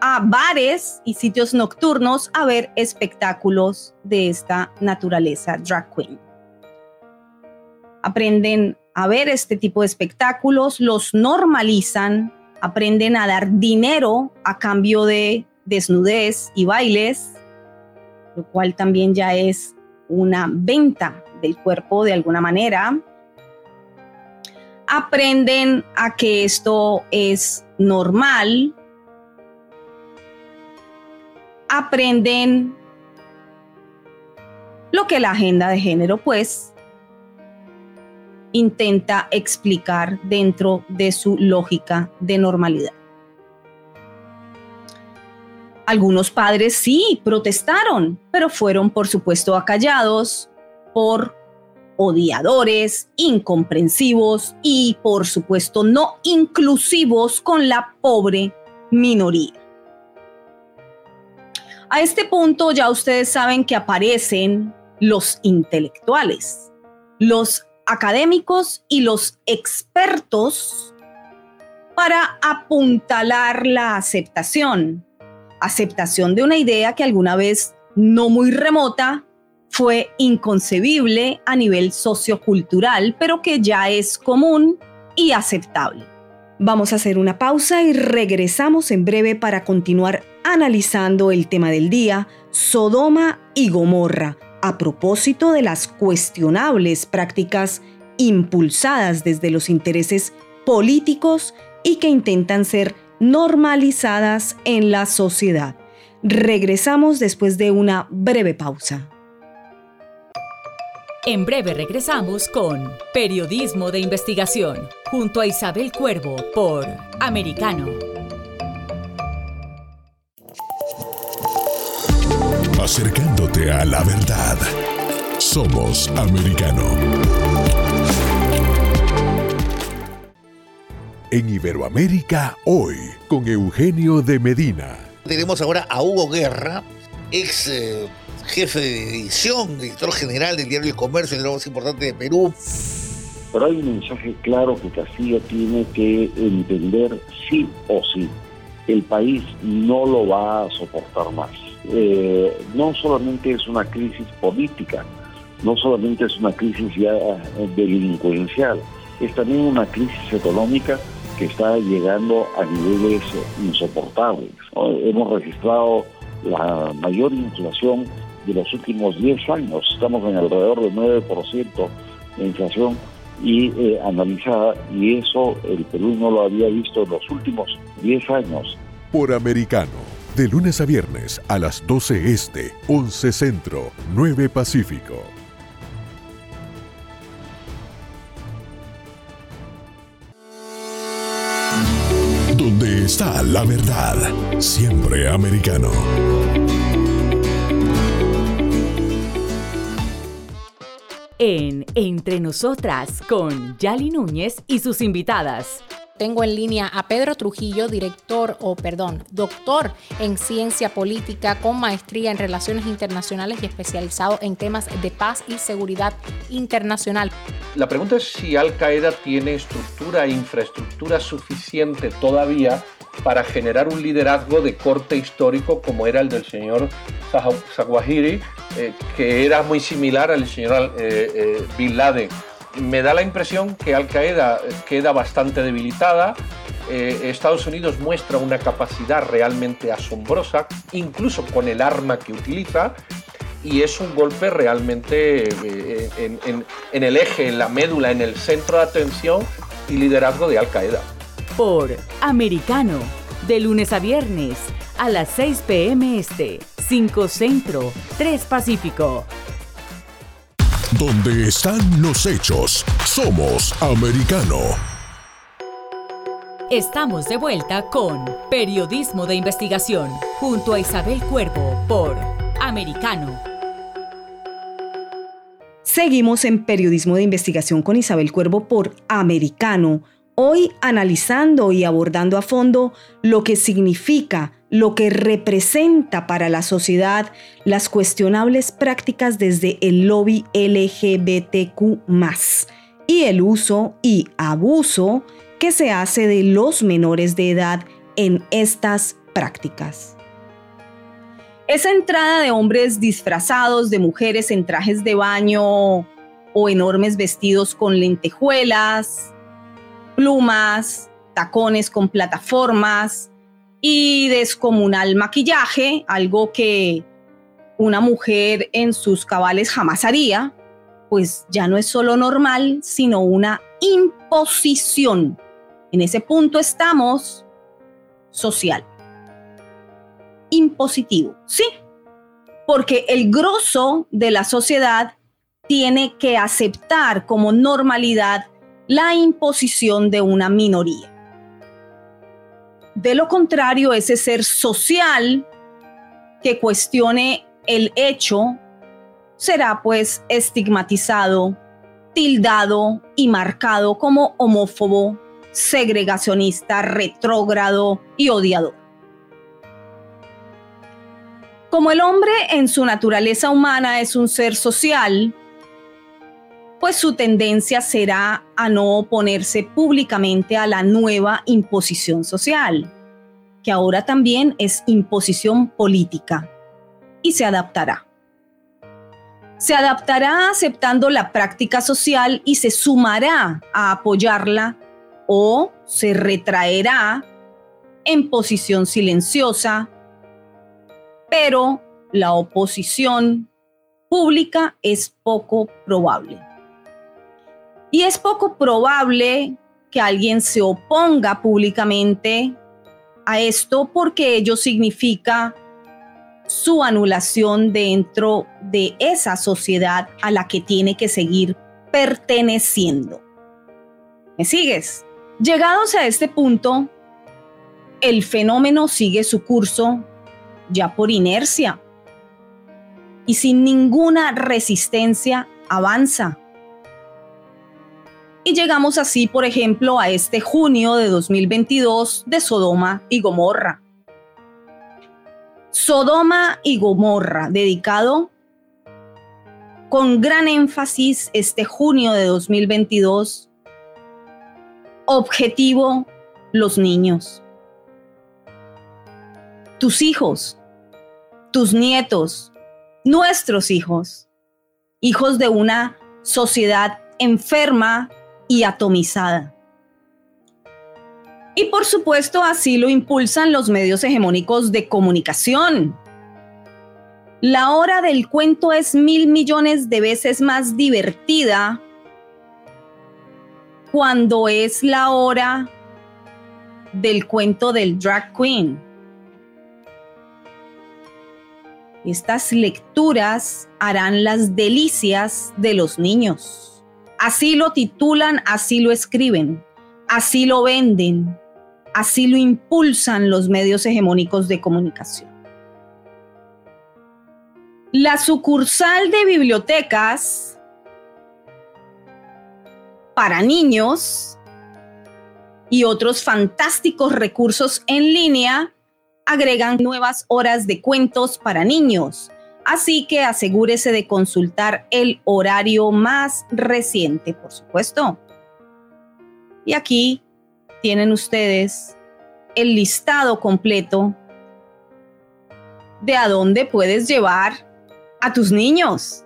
a 0.00 0.20
bares 0.20 1.00
y 1.04 1.14
sitios 1.14 1.54
nocturnos 1.54 2.30
a 2.34 2.44
ver 2.44 2.72
espectáculos 2.74 3.94
de 4.02 4.28
esta 4.28 4.72
naturaleza 4.80 5.56
drag 5.58 5.94
queen. 5.94 6.31
Aprenden 8.02 8.76
a 8.94 9.06
ver 9.06 9.28
este 9.28 9.56
tipo 9.56 9.80
de 9.80 9.86
espectáculos, 9.86 10.80
los 10.80 11.14
normalizan, 11.14 12.32
aprenden 12.60 13.16
a 13.16 13.26
dar 13.26 13.58
dinero 13.58 14.32
a 14.44 14.58
cambio 14.58 15.04
de 15.04 15.46
desnudez 15.64 16.52
y 16.54 16.64
bailes, 16.64 17.32
lo 18.36 18.44
cual 18.44 18.74
también 18.74 19.14
ya 19.14 19.34
es 19.34 19.74
una 20.08 20.48
venta 20.50 21.24
del 21.40 21.56
cuerpo 21.56 22.04
de 22.04 22.12
alguna 22.12 22.40
manera. 22.40 22.98
Aprenden 24.86 25.84
a 25.96 26.16
que 26.16 26.44
esto 26.44 27.02
es 27.10 27.64
normal. 27.78 28.74
Aprenden 31.68 32.76
lo 34.92 35.06
que 35.06 35.18
la 35.18 35.30
agenda 35.30 35.68
de 35.68 35.80
género 35.80 36.18
pues 36.18 36.71
intenta 38.52 39.28
explicar 39.30 40.20
dentro 40.22 40.84
de 40.88 41.12
su 41.12 41.36
lógica 41.38 42.10
de 42.20 42.38
normalidad. 42.38 42.92
Algunos 45.86 46.30
padres 46.30 46.74
sí 46.76 47.20
protestaron, 47.24 48.18
pero 48.30 48.48
fueron 48.48 48.90
por 48.90 49.08
supuesto 49.08 49.56
acallados 49.56 50.48
por 50.94 51.34
odiadores, 51.96 53.10
incomprensivos 53.16 54.54
y 54.62 54.96
por 55.02 55.26
supuesto 55.26 55.82
no 55.82 56.18
inclusivos 56.22 57.40
con 57.40 57.68
la 57.68 57.94
pobre 58.00 58.54
minoría. 58.90 59.52
A 61.90 62.00
este 62.00 62.24
punto 62.24 62.72
ya 62.72 62.88
ustedes 62.88 63.28
saben 63.28 63.64
que 63.64 63.76
aparecen 63.76 64.74
los 65.00 65.38
intelectuales, 65.42 66.72
los 67.18 67.66
académicos 67.92 68.84
y 68.88 69.02
los 69.02 69.38
expertos 69.44 70.94
para 71.94 72.38
apuntalar 72.40 73.66
la 73.66 73.96
aceptación. 73.96 75.04
Aceptación 75.60 76.34
de 76.34 76.42
una 76.42 76.56
idea 76.56 76.94
que 76.94 77.04
alguna 77.04 77.36
vez 77.36 77.74
no 77.94 78.30
muy 78.30 78.50
remota 78.50 79.24
fue 79.68 80.10
inconcebible 80.16 81.42
a 81.44 81.54
nivel 81.54 81.92
sociocultural, 81.92 83.14
pero 83.18 83.42
que 83.42 83.60
ya 83.60 83.90
es 83.90 84.16
común 84.16 84.78
y 85.14 85.32
aceptable. 85.32 86.06
Vamos 86.58 86.92
a 86.92 86.96
hacer 86.96 87.18
una 87.18 87.38
pausa 87.38 87.82
y 87.82 87.92
regresamos 87.92 88.90
en 88.90 89.04
breve 89.04 89.36
para 89.36 89.64
continuar 89.64 90.24
analizando 90.44 91.30
el 91.30 91.46
tema 91.46 91.70
del 91.70 91.90
día, 91.90 92.26
Sodoma 92.50 93.38
y 93.54 93.68
Gomorra 93.68 94.38
a 94.62 94.78
propósito 94.78 95.52
de 95.52 95.62
las 95.62 95.88
cuestionables 95.88 97.04
prácticas 97.04 97.82
impulsadas 98.16 99.24
desde 99.24 99.50
los 99.50 99.68
intereses 99.68 100.32
políticos 100.64 101.54
y 101.82 101.96
que 101.96 102.08
intentan 102.08 102.64
ser 102.64 102.94
normalizadas 103.20 104.56
en 104.64 104.90
la 104.90 105.06
sociedad. 105.06 105.76
Regresamos 106.22 107.18
después 107.18 107.58
de 107.58 107.70
una 107.70 108.06
breve 108.10 108.54
pausa. 108.54 109.08
En 111.24 111.44
breve 111.44 111.74
regresamos 111.74 112.48
con 112.48 112.92
Periodismo 113.14 113.92
de 113.92 114.00
Investigación, 114.00 114.88
junto 115.10 115.40
a 115.40 115.46
Isabel 115.46 115.92
Cuervo 115.92 116.36
por 116.52 116.84
Americano. 117.20 118.21
Acercándote 122.92 123.72
a 123.72 123.86
la 123.86 124.04
verdad. 124.04 124.58
Somos 125.38 126.08
americano. 126.08 126.84
En 131.30 131.48
Iberoamérica 131.48 132.58
hoy, 132.66 132.96
con 133.28 133.48
Eugenio 133.48 134.20
de 134.20 134.38
Medina. 134.38 134.98
Tenemos 135.24 135.62
ahora 135.62 135.86
a 135.88 136.02
Hugo 136.02 136.28
Guerra, 136.28 136.82
ex 137.30 137.68
eh, 137.68 138.08
jefe 138.44 138.80
de 138.80 139.08
edición, 139.08 139.80
director 139.80 140.12
general 140.12 140.58
del 140.58 140.68
diario 140.68 140.90
El 140.90 140.96
Comercio, 140.96 141.38
el 141.38 141.50
más 141.50 141.66
importante 141.66 142.04
de 142.04 142.12
Perú. 142.12 142.52
Pero 143.54 143.64
hay 143.64 143.76
un 143.76 144.00
mensaje 144.00 144.36
claro 144.42 144.78
que 144.78 144.90
Castilla 144.90 145.40
tiene 145.48 145.86
que 145.94 146.24
entender 146.36 147.18
sí 147.48 147.66
o 147.88 148.02
sí. 148.12 148.28
El 148.86 149.02
país 149.02 149.42
no 149.62 150.04
lo 150.04 150.26
va 150.26 150.66
a 150.66 150.70
soportar 150.70 151.32
más 151.32 151.71
eh, 151.88 152.56
no 152.74 152.94
solamente 152.94 153.52
es 153.52 153.66
una 153.66 153.84
crisis 153.84 154.26
política, 154.40 155.04
no 155.62 155.76
solamente 155.76 156.24
es 156.24 156.36
una 156.38 156.52
crisis 156.52 156.94
ya 156.96 157.12
eh, 157.12 157.68
delincuencial, 157.76 158.80
es 159.20 159.34
también 159.34 159.60
una 159.60 159.86
crisis 159.86 160.32
económica 160.32 160.98
que 161.38 161.46
está 161.46 161.76
llegando 161.78 162.46
a 162.58 162.64
niveles 162.64 163.22
insoportables. 163.62 164.50
Hemos 164.74 165.32
registrado 165.32 166.04
la 166.44 166.92
mayor 167.00 167.32
inflación 167.32 168.04
de 168.46 168.54
los 168.54 168.72
últimos 168.72 169.16
10 169.20 169.48
años, 169.50 169.84
estamos 169.92 170.28
en 170.28 170.36
alrededor 170.36 170.80
del 170.80 170.94
9% 170.94 171.88
de 172.36 172.44
inflación 172.44 172.96
y 173.42 173.68
eh, 173.76 174.00
analizada, 174.04 174.74
y 174.92 175.18
eso 175.18 175.56
el 175.64 175.84
Perú 175.84 176.16
no 176.18 176.30
lo 176.30 176.42
había 176.42 176.68
visto 176.68 177.02
en 177.02 177.10
los 177.10 177.30
últimos 177.30 177.78
10 178.02 178.30
años. 178.30 178.78
Por 179.10 179.32
americano 179.32 180.21
de 180.36 180.48
lunes 180.48 180.80
a 180.80 180.86
viernes 180.86 181.40
a 181.48 181.58
las 181.58 181.86
12 181.86 182.32
Este, 182.32 182.72
11 182.88 183.32
Centro, 183.32 183.92
9 184.14 184.48
Pacífico. 184.48 185.22
Donde 192.56 193.04
está 193.04 193.42
la 193.42 193.64
verdad, 193.64 194.16
siempre 194.58 195.28
americano. 195.28 195.90
En 201.38 201.84
Entre 201.94 202.40
Nosotras 202.40 203.20
con 203.28 203.76
Yali 203.78 204.10
Núñez 204.10 204.62
y 204.66 204.78
sus 204.78 205.00
invitadas 205.00 205.82
tengo 206.22 206.44
en 206.44 206.54
línea 206.54 206.86
a 206.86 207.08
Pedro 207.08 207.34
Trujillo, 207.34 207.88
director 207.88 208.56
o 208.60 208.76
perdón, 208.76 209.24
doctor 209.32 209.90
en 210.20 210.38
ciencia 210.38 210.90
política 210.90 211.58
con 211.58 211.80
maestría 211.80 212.30
en 212.30 212.38
relaciones 212.38 212.86
internacionales 212.86 213.58
y 213.60 213.66
especializado 213.66 214.38
en 214.40 214.54
temas 214.54 214.86
de 215.02 215.10
paz 215.10 215.42
y 215.48 215.58
seguridad 215.58 216.14
internacional. 216.48 217.32
La 217.74 217.88
pregunta 217.88 218.18
es 218.18 218.34
si 218.34 218.54
Al 218.54 218.76
Qaeda 218.76 219.10
tiene 219.10 219.54
estructura 219.54 220.24
e 220.24 220.30
infraestructura 220.30 221.18
suficiente 221.18 222.10
todavía 222.20 222.84
para 223.24 223.42
generar 223.42 223.88
un 223.88 224.00
liderazgo 224.00 224.60
de 224.60 224.76
corte 224.76 225.16
histórico 225.16 225.82
como 225.82 226.06
era 226.06 226.20
el 226.20 226.28
del 226.28 226.44
señor 226.44 226.88
Zawahiri, 227.32 228.40
eh, 228.78 228.92
que 229.16 229.44
era 229.44 229.64
muy 229.64 229.80
similar 229.80 230.30
al 230.30 230.46
señor 230.46 230.94
eh, 230.96 231.32
eh, 231.34 231.66
Bin 231.76 231.96
Laden 231.96 232.28
me 232.80 233.02
da 233.02 233.14
la 233.14 233.22
impresión 233.22 233.74
que 233.74 233.94
Al 233.94 234.06
Qaeda 234.06 234.60
queda 234.88 235.12
bastante 235.12 235.62
debilitada. 235.62 236.34
Eh, 236.90 237.20
Estados 237.24 237.66
Unidos 237.66 237.98
muestra 238.00 238.38
una 238.38 238.58
capacidad 238.58 239.26
realmente 239.28 239.92
asombrosa, 239.92 240.66
incluso 240.92 241.44
con 241.46 241.68
el 241.68 241.80
arma 241.80 242.18
que 242.18 242.32
utiliza, 242.32 242.94
y 243.62 243.82
es 243.82 244.00
un 244.00 244.14
golpe 244.14 244.50
realmente 244.50 245.44
eh, 245.64 246.10
en, 246.18 246.64
en 246.92 247.02
el 247.02 247.16
eje, 247.16 247.48
en 247.48 247.58
la 247.58 247.68
médula, 247.68 248.10
en 248.10 248.20
el 248.20 248.34
centro 248.34 248.78
de 248.78 248.84
atención 248.84 249.46
y 249.88 249.94
liderazgo 249.94 250.48
de 250.48 250.58
Al 250.58 250.68
Qaeda. 250.68 251.00
Por 251.56 251.90
Americano, 252.20 252.98
de 253.46 253.60
lunes 253.60 253.92
a 253.92 253.98
viernes, 253.98 254.58
a 254.98 255.08
las 255.10 255.28
6 255.30 255.62
p.m. 255.66 256.18
Este, 256.18 256.60
5 256.88 257.28
Centro, 257.28 257.92
3 258.18 258.44
Pacífico 258.44 259.24
Donde 260.98 261.48
están 261.48 262.02
los 262.02 262.26
hechos, 262.26 262.84
somos 263.06 263.72
americano. 263.80 264.58
Estamos 266.70 267.24
de 267.30 267.38
vuelta 267.38 267.88
con 267.88 268.26
Periodismo 268.50 269.26
de 269.26 269.34
Investigación, 269.36 270.10
junto 270.38 270.74
a 270.74 270.80
Isabel 270.80 271.22
Cuervo 271.22 271.82
por 271.88 272.18
Americano. 272.60 273.40
Seguimos 275.82 276.44
en 276.44 276.66
Periodismo 276.66 277.16
de 277.16 277.22
Investigación 277.22 277.80
con 277.80 277.96
Isabel 277.96 278.30
Cuervo 278.30 278.68
por 278.68 278.94
Americano, 279.08 280.02
hoy 280.34 280.72
analizando 280.82 281.72
y 281.72 281.84
abordando 281.84 282.36
a 282.36 282.42
fondo 282.42 282.92
lo 283.22 283.44
que 283.44 283.56
significa, 283.56 284.52
lo 284.72 284.94
que 284.94 285.10
representa 285.10 286.26
para 286.26 286.48
la 286.48 286.62
sociedad 286.62 287.30
las 287.64 287.90
cuestionables 287.90 288.72
prácticas 288.72 289.38
desde 289.38 289.76
el 289.82 290.06
lobby 290.06 290.46
LGBTQ 290.54 292.00
y 293.06 293.24
el 293.24 293.42
uso 293.42 293.94
y 294.00 294.28
abuso 294.38 295.24
que 295.60 295.72
se 295.72 295.90
hace 295.90 296.26
de 296.26 296.42
los 296.42 296.82
menores 296.82 297.36
de 297.36 297.50
edad 297.50 297.84
en 298.16 298.42
estas 298.50 299.16
prácticas. 299.34 300.16
Esa 301.68 301.90
entrada 301.90 302.40
de 302.40 302.50
hombres 302.50 302.98
disfrazados 302.98 303.90
de 303.90 303.98
mujeres 303.98 304.50
en 304.50 304.64
trajes 304.64 305.04
de 305.04 305.14
baño 305.14 305.62
o 306.54 306.68
enormes 306.68 307.18
vestidos 307.18 307.74
con 307.74 308.00
lentejuelas, 308.00 309.34
plumas, 310.16 311.10
tacones 311.34 311.90
con 311.90 312.08
plataformas 312.08 313.31
y 313.82 314.28
descomunal 314.28 315.16
maquillaje, 315.16 316.06
algo 316.08 316.52
que 316.52 317.04
una 317.76 318.00
mujer 318.00 318.70
en 318.72 318.94
sus 318.94 319.26
cabales 319.26 319.70
jamás 319.70 320.06
haría, 320.06 320.54
pues 321.10 321.44
ya 321.50 321.68
no 321.68 321.76
es 321.76 321.84
solo 321.84 322.16
normal, 322.16 322.78
sino 322.82 323.20
una 323.20 323.60
imposición 323.80 325.36
en 325.92 326.00
ese 326.00 326.20
punto 326.20 326.58
estamos 326.58 327.44
social. 328.30 328.84
Impositivo, 330.48 331.36
sí, 331.46 331.64
porque 332.66 333.04
el 333.08 333.30
grosso 333.30 334.06
de 334.10 334.30
la 334.30 334.44
sociedad 334.44 335.16
tiene 335.68 336.16
que 336.18 336.38
aceptar 336.38 337.26
como 337.26 337.52
normalidad 337.52 338.46
la 338.88 339.14
imposición 339.14 340.10
de 340.10 340.22
una 340.22 340.48
minoría. 340.48 341.11
De 342.94 343.14
lo 343.14 343.28
contrario, 343.28 343.92
ese 343.92 344.16
ser 344.16 344.44
social 344.44 345.46
que 346.42 346.58
cuestione 346.58 347.46
el 347.66 347.92
hecho 347.96 348.58
será 349.36 349.80
pues 349.82 350.24
estigmatizado, 350.28 351.56
tildado 352.14 353.02
y 353.16 353.28
marcado 353.28 353.98
como 353.98 354.34
homófobo, 354.36 355.18
segregacionista, 355.52 356.82
retrógrado 356.82 358.00
y 358.16 358.28
odiador. 358.28 358.74
Como 361.70 361.90
el 361.90 362.02
hombre 362.02 362.32
en 362.50 362.68
su 362.68 362.84
naturaleza 362.84 363.48
humana 363.48 364.00
es 364.00 364.14
un 364.14 364.28
ser 364.28 364.54
social, 364.54 365.34
pues 366.82 366.96
su 366.96 367.14
tendencia 367.14 367.80
será 367.80 368.42
a 368.56 368.68
no 368.68 368.98
oponerse 368.98 369.62
públicamente 369.62 370.56
a 370.56 370.66
la 370.66 370.82
nueva 370.82 371.44
imposición 371.46 372.24
social, 372.24 372.92
que 373.62 373.70
ahora 373.70 374.04
también 374.04 374.56
es 374.58 374.82
imposición 374.88 375.68
política, 375.68 376.50
y 377.22 377.34
se 377.34 377.44
adaptará. 377.44 378.04
Se 379.58 379.76
adaptará 379.76 380.50
aceptando 380.50 381.08
la 381.08 381.30
práctica 381.30 381.80
social 381.82 382.42
y 382.44 382.56
se 382.56 382.72
sumará 382.72 383.60
a 383.72 383.92
apoyarla 383.92 384.76
o 385.28 385.70
se 385.84 386.14
retraerá 386.14 387.24
en 388.04 388.28
posición 388.28 388.86
silenciosa, 388.86 389.88
pero 391.30 391.80
la 392.10 392.32
oposición 392.32 393.48
pública 394.08 394.76
es 394.82 395.14
poco 395.22 395.68
probable. 395.86 396.51
Y 397.92 398.02
es 398.02 398.18
poco 398.18 398.56
probable 398.56 399.56
que 399.92 400.00
alguien 400.00 400.40
se 400.40 400.60
oponga 400.60 401.40
públicamente 401.40 402.56
a 403.24 403.38
esto 403.38 403.88
porque 403.92 404.34
ello 404.34 404.56
significa 404.56 405.54
su 406.46 406.82
anulación 406.82 407.72
dentro 407.72 408.46
de 408.62 408.96
esa 408.98 409.36
sociedad 409.36 410.08
a 410.22 410.30
la 410.30 410.48
que 410.48 410.60
tiene 410.60 410.96
que 410.96 411.08
seguir 411.08 411.56
perteneciendo. 411.92 413.22
¿Me 414.38 414.44
sigues? 414.44 415.04
Llegados 415.38 415.94
a 415.94 416.06
este 416.06 416.28
punto, 416.28 416.88
el 418.00 418.24
fenómeno 418.24 418.88
sigue 418.88 419.22
su 419.22 419.44
curso 419.44 420.02
ya 420.70 420.96
por 420.96 421.10
inercia 421.10 421.80
y 423.26 423.34
sin 423.34 423.64
ninguna 423.64 424.32
resistencia 424.32 425.48
avanza. 425.68 426.38
Y 428.44 428.54
llegamos 428.54 428.98
así, 428.98 429.28
por 429.28 429.44
ejemplo, 429.44 430.00
a 430.00 430.10
este 430.10 430.40
junio 430.40 430.96
de 430.96 431.08
2022 431.08 432.24
de 432.26 432.40
Sodoma 432.40 433.02
y 433.08 433.20
Gomorra. 433.20 433.80
Sodoma 435.70 436.58
y 436.64 436.78
Gomorra, 436.78 437.48
dedicado 437.50 438.30
con 439.88 440.20
gran 440.20 440.48
énfasis 440.48 441.30
este 441.32 441.64
junio 441.64 442.12
de 442.12 442.24
2022 442.24 443.48
objetivo 445.04 446.06
los 446.52 446.78
niños. 446.78 447.42
Tus 449.78 450.02
hijos, 450.02 450.58
tus 451.52 451.74
nietos, 451.74 452.52
nuestros 453.04 453.70
hijos, 453.70 454.28
hijos 455.00 455.38
de 455.38 455.48
una 455.48 455.96
sociedad 456.22 456.98
enferma 457.18 458.10
y 458.48 458.64
atomizada. 458.64 459.54
Y 461.54 461.64
por 461.64 461.84
supuesto 461.84 462.42
así 462.42 462.78
lo 462.78 462.88
impulsan 462.88 463.52
los 463.52 463.68
medios 463.68 464.02
hegemónicos 464.04 464.72
de 464.72 464.88
comunicación. 464.88 465.94
La 467.42 467.72
hora 467.72 468.00
del 468.00 468.28
cuento 468.28 468.72
es 468.72 468.94
mil 468.94 469.26
millones 469.26 469.90
de 469.90 470.00
veces 470.00 470.40
más 470.40 470.76
divertida 470.76 471.80
cuando 473.90 474.48
es 474.48 474.82
la 474.82 475.10
hora 475.10 475.68
del 476.92 477.26
cuento 477.26 477.72
del 477.72 477.98
drag 477.98 478.32
queen. 478.34 478.80
Estas 482.04 482.52
lecturas 482.52 483.68
harán 483.78 484.24
las 484.24 484.56
delicias 484.56 485.52
de 485.56 485.74
los 485.74 485.98
niños. 485.98 486.71
Así 487.22 487.54
lo 487.54 487.70
titulan, 487.70 488.42
así 488.46 488.80
lo 488.80 488.90
escriben, 488.90 489.64
así 490.08 490.44
lo 490.44 490.64
venden, 490.64 491.38
así 491.94 492.26
lo 492.26 492.36
impulsan 492.36 493.30
los 493.30 493.48
medios 493.48 493.86
hegemónicos 493.86 494.48
de 494.48 494.60
comunicación. 494.60 495.30
La 497.92 498.18
sucursal 498.18 499.12
de 499.12 499.24
bibliotecas 499.24 500.58
para 503.14 503.40
niños 503.40 504.36
y 505.70 505.84
otros 505.84 506.24
fantásticos 506.24 507.12
recursos 507.12 507.84
en 507.86 508.02
línea 508.02 508.74
agregan 509.26 509.76
nuevas 509.76 510.24
horas 510.26 510.66
de 510.66 510.80
cuentos 510.80 511.38
para 511.38 511.64
niños. 511.64 512.32
Así 512.64 513.06
que 513.06 513.24
asegúrese 513.24 513.92
de 513.92 514.06
consultar 514.06 514.86
el 514.90 515.20
horario 515.24 515.90
más 515.90 516.46
reciente, 516.50 517.34
por 517.34 517.50
supuesto. 517.50 518.18
Y 519.64 519.74
aquí 519.74 520.22
tienen 520.80 521.12
ustedes 521.12 521.96
el 522.54 522.74
listado 522.74 523.40
completo 523.40 524.14
de 526.02 526.16
a 526.16 526.28
dónde 526.28 526.66
puedes 526.66 527.08
llevar 527.08 527.52
a 528.20 528.32
tus 528.32 528.52
niños. 528.52 529.24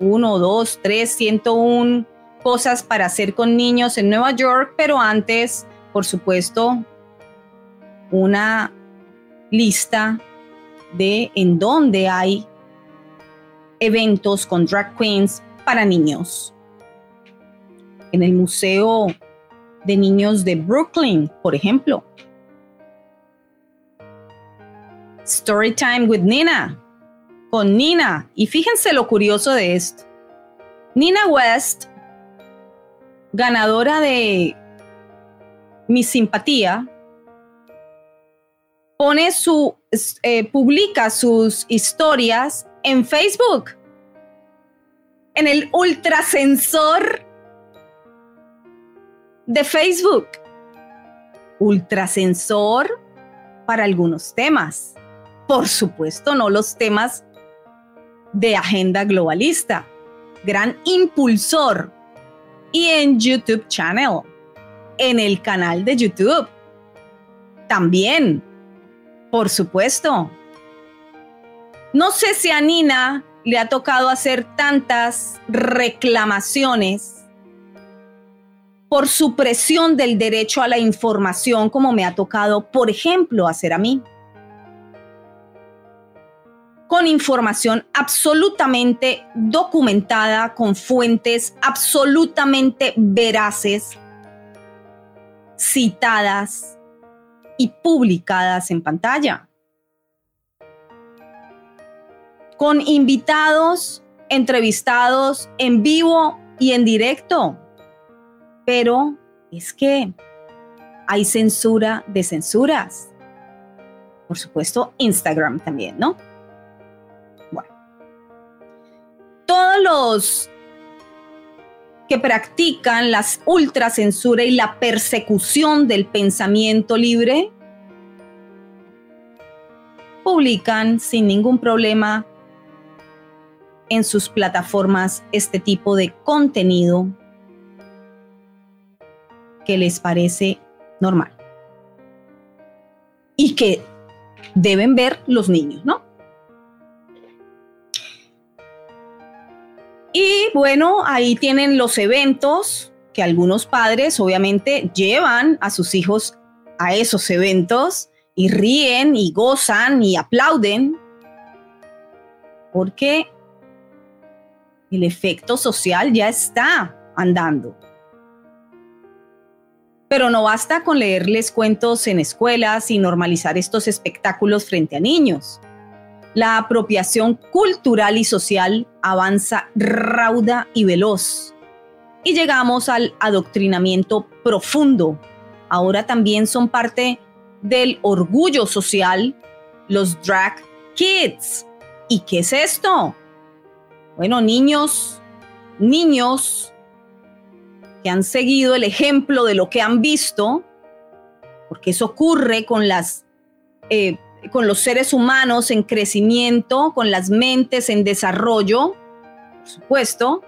1, 0.00 0.38
2, 0.38 0.80
3, 0.82 1.10
101 1.10 2.06
cosas 2.42 2.82
para 2.82 3.06
hacer 3.06 3.34
con 3.34 3.56
niños 3.56 3.98
en 3.98 4.10
Nueva 4.10 4.32
York, 4.32 4.74
pero 4.76 4.98
antes, 4.98 5.66
por 5.92 6.04
supuesto, 6.04 6.84
una 8.10 8.72
lista 9.50 10.18
de 10.94 11.30
en 11.34 11.58
dónde 11.58 12.08
hay 12.08 12.46
eventos 13.80 14.46
con 14.46 14.66
drag 14.66 14.96
queens 14.96 15.42
para 15.64 15.84
niños. 15.84 16.54
En 18.12 18.22
el 18.22 18.32
Museo 18.32 19.08
de 19.84 19.96
Niños 19.96 20.44
de 20.44 20.56
Brooklyn, 20.56 21.30
por 21.42 21.54
ejemplo. 21.54 22.04
Storytime 25.26 26.06
with 26.06 26.20
Nina, 26.20 26.78
con 27.50 27.76
Nina. 27.76 28.28
Y 28.34 28.46
fíjense 28.46 28.92
lo 28.92 29.06
curioso 29.06 29.52
de 29.52 29.74
esto. 29.74 30.04
Nina 30.94 31.26
West, 31.26 31.86
ganadora 33.32 34.00
de 34.00 34.56
mi 35.88 36.02
simpatía, 36.02 36.86
pone 38.98 39.32
su, 39.32 39.74
eh, 40.22 40.50
publica 40.50 41.10
sus 41.10 41.66
historias 41.68 42.66
en 42.82 43.04
Facebook, 43.04 43.76
en 45.34 45.46
el 45.46 45.68
ultrasensor 45.72 47.20
de 49.46 49.64
Facebook. 49.64 50.28
Ultrasensor 51.58 53.00
para 53.66 53.84
algunos 53.84 54.34
temas. 54.34 54.94
Por 55.46 55.68
supuesto, 55.68 56.34
no 56.34 56.48
los 56.48 56.76
temas 56.76 57.24
de 58.32 58.56
agenda 58.56 59.04
globalista. 59.04 59.86
Gran 60.44 60.76
impulsor. 60.84 61.92
Y 62.72 62.86
en 62.86 63.20
YouTube 63.20 63.68
Channel, 63.68 64.20
en 64.96 65.20
el 65.20 65.42
canal 65.42 65.84
de 65.84 65.96
YouTube. 65.96 66.48
También, 67.68 68.42
por 69.32 69.48
supuesto. 69.48 70.30
No 71.94 72.10
sé 72.10 72.34
si 72.34 72.50
a 72.50 72.60
Nina 72.60 73.24
le 73.46 73.58
ha 73.58 73.66
tocado 73.66 74.10
hacer 74.10 74.44
tantas 74.56 75.40
reclamaciones 75.48 77.24
por 78.90 79.08
supresión 79.08 79.96
del 79.96 80.18
derecho 80.18 80.60
a 80.60 80.68
la 80.68 80.76
información 80.76 81.70
como 81.70 81.92
me 81.92 82.04
ha 82.04 82.14
tocado, 82.14 82.70
por 82.70 82.90
ejemplo, 82.90 83.48
hacer 83.48 83.72
a 83.72 83.78
mí. 83.78 84.02
Con 86.86 87.06
información 87.06 87.86
absolutamente 87.94 89.24
documentada, 89.34 90.52
con 90.52 90.76
fuentes 90.76 91.54
absolutamente 91.62 92.92
veraces, 92.98 93.98
citadas 95.56 96.76
publicadas 97.68 98.70
en 98.70 98.82
pantalla. 98.82 99.48
Con 102.56 102.80
invitados, 102.80 104.02
entrevistados 104.28 105.48
en 105.58 105.82
vivo 105.82 106.38
y 106.58 106.72
en 106.72 106.84
directo 106.84 107.58
pero 108.64 109.16
es 109.50 109.72
que 109.72 110.12
hay 111.06 111.24
censura 111.24 112.04
de 112.06 112.22
censuras. 112.22 113.10
Por 114.28 114.38
supuesto, 114.38 114.94
Instagram 114.98 115.60
también, 115.60 115.98
¿no? 115.98 116.16
Bueno. 117.50 117.68
Todos 119.46 119.82
los 119.82 120.50
que 122.12 122.18
practican 122.18 123.10
la 123.10 123.24
ultracensura 123.46 124.44
y 124.44 124.50
la 124.50 124.78
persecución 124.78 125.88
del 125.88 126.04
pensamiento 126.04 126.98
libre 126.98 127.50
publican 130.22 131.00
sin 131.00 131.26
ningún 131.26 131.56
problema 131.56 132.26
en 133.88 134.04
sus 134.04 134.28
plataformas 134.28 135.22
este 135.32 135.58
tipo 135.58 135.96
de 135.96 136.12
contenido 136.22 137.08
que 139.64 139.78
les 139.78 139.98
parece 139.98 140.58
normal 141.00 141.32
y 143.36 143.54
que 143.54 143.80
deben 144.54 144.94
ver 144.96 145.18
los 145.26 145.48
niños, 145.48 145.82
¿no? 145.86 146.01
Bueno, 150.54 151.04
ahí 151.04 151.34
tienen 151.34 151.78
los 151.78 151.98
eventos 151.98 152.92
que 153.12 153.22
algunos 153.22 153.66
padres 153.66 154.18
obviamente 154.20 154.90
llevan 154.94 155.58
a 155.60 155.70
sus 155.70 155.94
hijos 155.94 156.38
a 156.78 156.94
esos 156.94 157.28
eventos 157.30 158.08
y 158.34 158.48
ríen 158.48 159.14
y 159.14 159.32
gozan 159.32 160.02
y 160.02 160.16
aplauden 160.16 160.96
porque 162.72 163.26
el 164.90 165.04
efecto 165.04 165.56
social 165.56 166.12
ya 166.12 166.28
está 166.28 166.96
andando. 167.16 167.76
Pero 170.08 170.28
no 170.28 170.42
basta 170.42 170.84
con 170.84 170.98
leerles 170.98 171.52
cuentos 171.52 172.06
en 172.06 172.20
escuelas 172.20 172.90
y 172.90 172.98
normalizar 172.98 173.56
estos 173.56 173.88
espectáculos 173.88 174.66
frente 174.66 174.96
a 174.96 175.00
niños. 175.00 175.60
La 176.34 176.56
apropiación 176.56 177.38
cultural 177.50 178.16
y 178.16 178.24
social 178.24 178.86
avanza 179.02 179.68
rauda 179.74 180.68
y 180.74 180.84
veloz. 180.84 181.54
Y 182.24 182.34
llegamos 182.34 182.88
al 182.88 183.14
adoctrinamiento 183.20 184.26
profundo. 184.42 185.18
Ahora 185.68 186.06
también 186.06 186.46
son 186.46 186.68
parte 186.68 187.18
del 187.62 187.98
orgullo 188.02 188.66
social 188.66 189.34
los 189.88 190.20
drag 190.22 190.56
kids. 190.94 191.66
¿Y 192.08 192.20
qué 192.20 192.40
es 192.40 192.52
esto? 192.52 193.14
Bueno, 194.16 194.40
niños, 194.40 195.20
niños 195.78 196.72
que 198.02 198.10
han 198.10 198.24
seguido 198.24 198.74
el 198.74 198.84
ejemplo 198.84 199.44
de 199.44 199.54
lo 199.54 199.70
que 199.70 199.80
han 199.80 200.00
visto, 200.00 200.62
porque 201.68 201.90
eso 201.90 202.06
ocurre 202.06 202.64
con 202.64 202.88
las 202.88 203.24
eh, 203.90 204.18
con 204.50 204.66
los 204.66 204.80
seres 204.80 205.12
humanos 205.12 205.70
en 205.70 205.82
crecimiento, 205.82 206.92
con 206.94 207.10
las 207.10 207.30
mentes 207.30 207.88
en 207.88 208.04
desarrollo, 208.04 208.94
por 209.58 209.68
supuesto, 209.68 210.42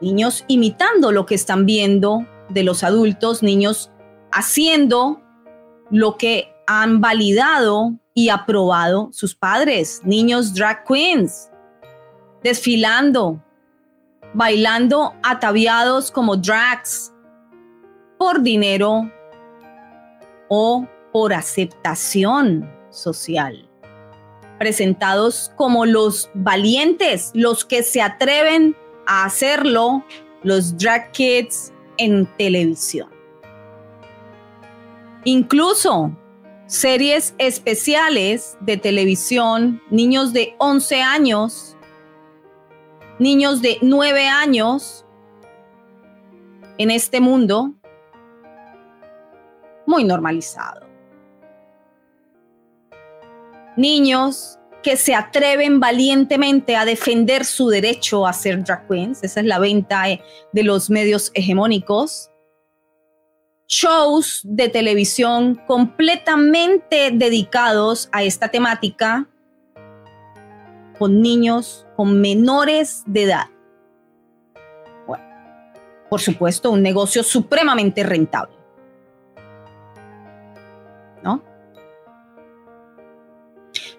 niños 0.00 0.44
imitando 0.46 1.10
lo 1.10 1.26
que 1.26 1.34
están 1.34 1.66
viendo 1.66 2.26
de 2.48 2.62
los 2.62 2.84
adultos, 2.84 3.42
niños 3.42 3.90
haciendo 4.30 5.20
lo 5.90 6.16
que 6.16 6.54
han 6.66 7.00
validado 7.00 7.94
y 8.14 8.28
aprobado 8.28 9.08
sus 9.12 9.34
padres, 9.34 10.02
niños 10.04 10.54
drag 10.54 10.84
queens, 10.84 11.50
desfilando, 12.42 13.42
bailando 14.34 15.14
ataviados 15.22 16.10
como 16.10 16.36
drags 16.36 17.12
por 18.18 18.42
dinero 18.42 19.10
o 20.48 20.86
por 21.12 21.32
aceptación 21.32 22.77
social. 22.98 23.68
Presentados 24.58 25.52
como 25.56 25.86
los 25.86 26.30
valientes, 26.34 27.30
los 27.34 27.64
que 27.64 27.82
se 27.82 28.02
atreven 28.02 28.76
a 29.06 29.24
hacerlo, 29.24 30.04
los 30.42 30.76
drag 30.76 31.12
kids 31.12 31.72
en 31.96 32.26
televisión. 32.36 33.08
Incluso 35.24 36.16
series 36.66 37.34
especiales 37.38 38.56
de 38.60 38.76
televisión, 38.76 39.80
niños 39.90 40.32
de 40.32 40.54
11 40.58 41.02
años 41.02 41.78
niños 43.18 43.60
de 43.60 43.78
nueve 43.82 44.28
años 44.28 45.04
en 46.78 46.90
este 46.90 47.20
mundo 47.20 47.74
muy 49.86 50.04
normalizado. 50.04 50.87
Niños 53.78 54.58
que 54.82 54.96
se 54.96 55.14
atreven 55.14 55.78
valientemente 55.78 56.74
a 56.74 56.84
defender 56.84 57.44
su 57.44 57.68
derecho 57.68 58.26
a 58.26 58.32
ser 58.32 58.64
drag 58.64 58.88
queens, 58.88 59.22
esa 59.22 59.38
es 59.38 59.46
la 59.46 59.60
venta 59.60 60.10
eh, 60.10 60.20
de 60.52 60.64
los 60.64 60.90
medios 60.90 61.30
hegemónicos. 61.32 62.28
Shows 63.68 64.40
de 64.42 64.68
televisión 64.68 65.60
completamente 65.68 67.12
dedicados 67.12 68.08
a 68.10 68.24
esta 68.24 68.48
temática 68.48 69.28
con 70.98 71.22
niños, 71.22 71.86
con 71.94 72.20
menores 72.20 73.04
de 73.06 73.22
edad. 73.22 73.46
Bueno, 75.06 75.24
por 76.10 76.20
supuesto, 76.20 76.72
un 76.72 76.82
negocio 76.82 77.22
supremamente 77.22 78.02
rentable. 78.02 78.56
¿No? 81.22 81.44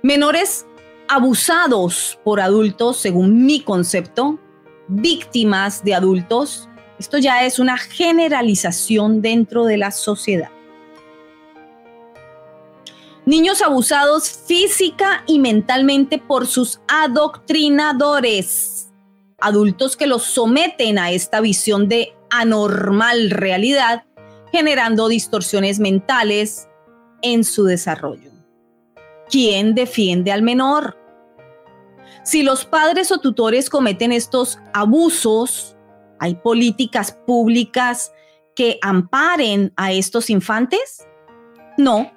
Menores 0.02 0.66
abusados 1.08 2.20
por 2.24 2.40
adultos, 2.40 2.98
según 2.98 3.46
mi 3.46 3.62
concepto, 3.62 4.40
víctimas 4.88 5.84
de 5.84 5.96
adultos. 5.96 6.70
Esto 7.00 7.18
ya 7.18 7.46
es 7.46 7.60
una 7.60 7.78
generalización 7.78 9.22
dentro 9.22 9.66
de 9.66 9.78
la 9.78 9.92
sociedad 9.92 10.52
niños 13.30 13.62
abusados 13.62 14.28
física 14.48 15.24
y 15.28 15.38
mentalmente 15.38 16.18
por 16.18 16.48
sus 16.48 16.82
adoctrinadores, 16.88 18.90
adultos 19.40 19.96
que 19.96 20.08
los 20.08 20.24
someten 20.24 20.98
a 20.98 21.12
esta 21.12 21.40
visión 21.40 21.88
de 21.88 22.16
anormal 22.32 23.30
realidad, 23.30 24.06
generando 24.52 25.08
distorsiones 25.08 25.80
mentales 25.80 26.68
en 27.22 27.44
su 27.44 27.66
desarrollo. 27.66 28.29
¿Quién 29.30 29.76
defiende 29.76 30.32
al 30.32 30.42
menor? 30.42 30.98
Si 32.24 32.44
los 32.44 32.66
padres 32.66 33.12
o 33.12 33.20
tutores 33.20 33.70
cometen 33.70 34.12
estos 34.12 34.60
abusos, 34.74 35.78
¿hay 36.20 36.36
políticas 36.36 37.12
públicas 37.26 38.12
que 38.56 38.78
amparen 38.82 39.72
a 39.78 39.92
estos 39.92 40.30
infantes? 40.30 41.08
No, 41.78 42.12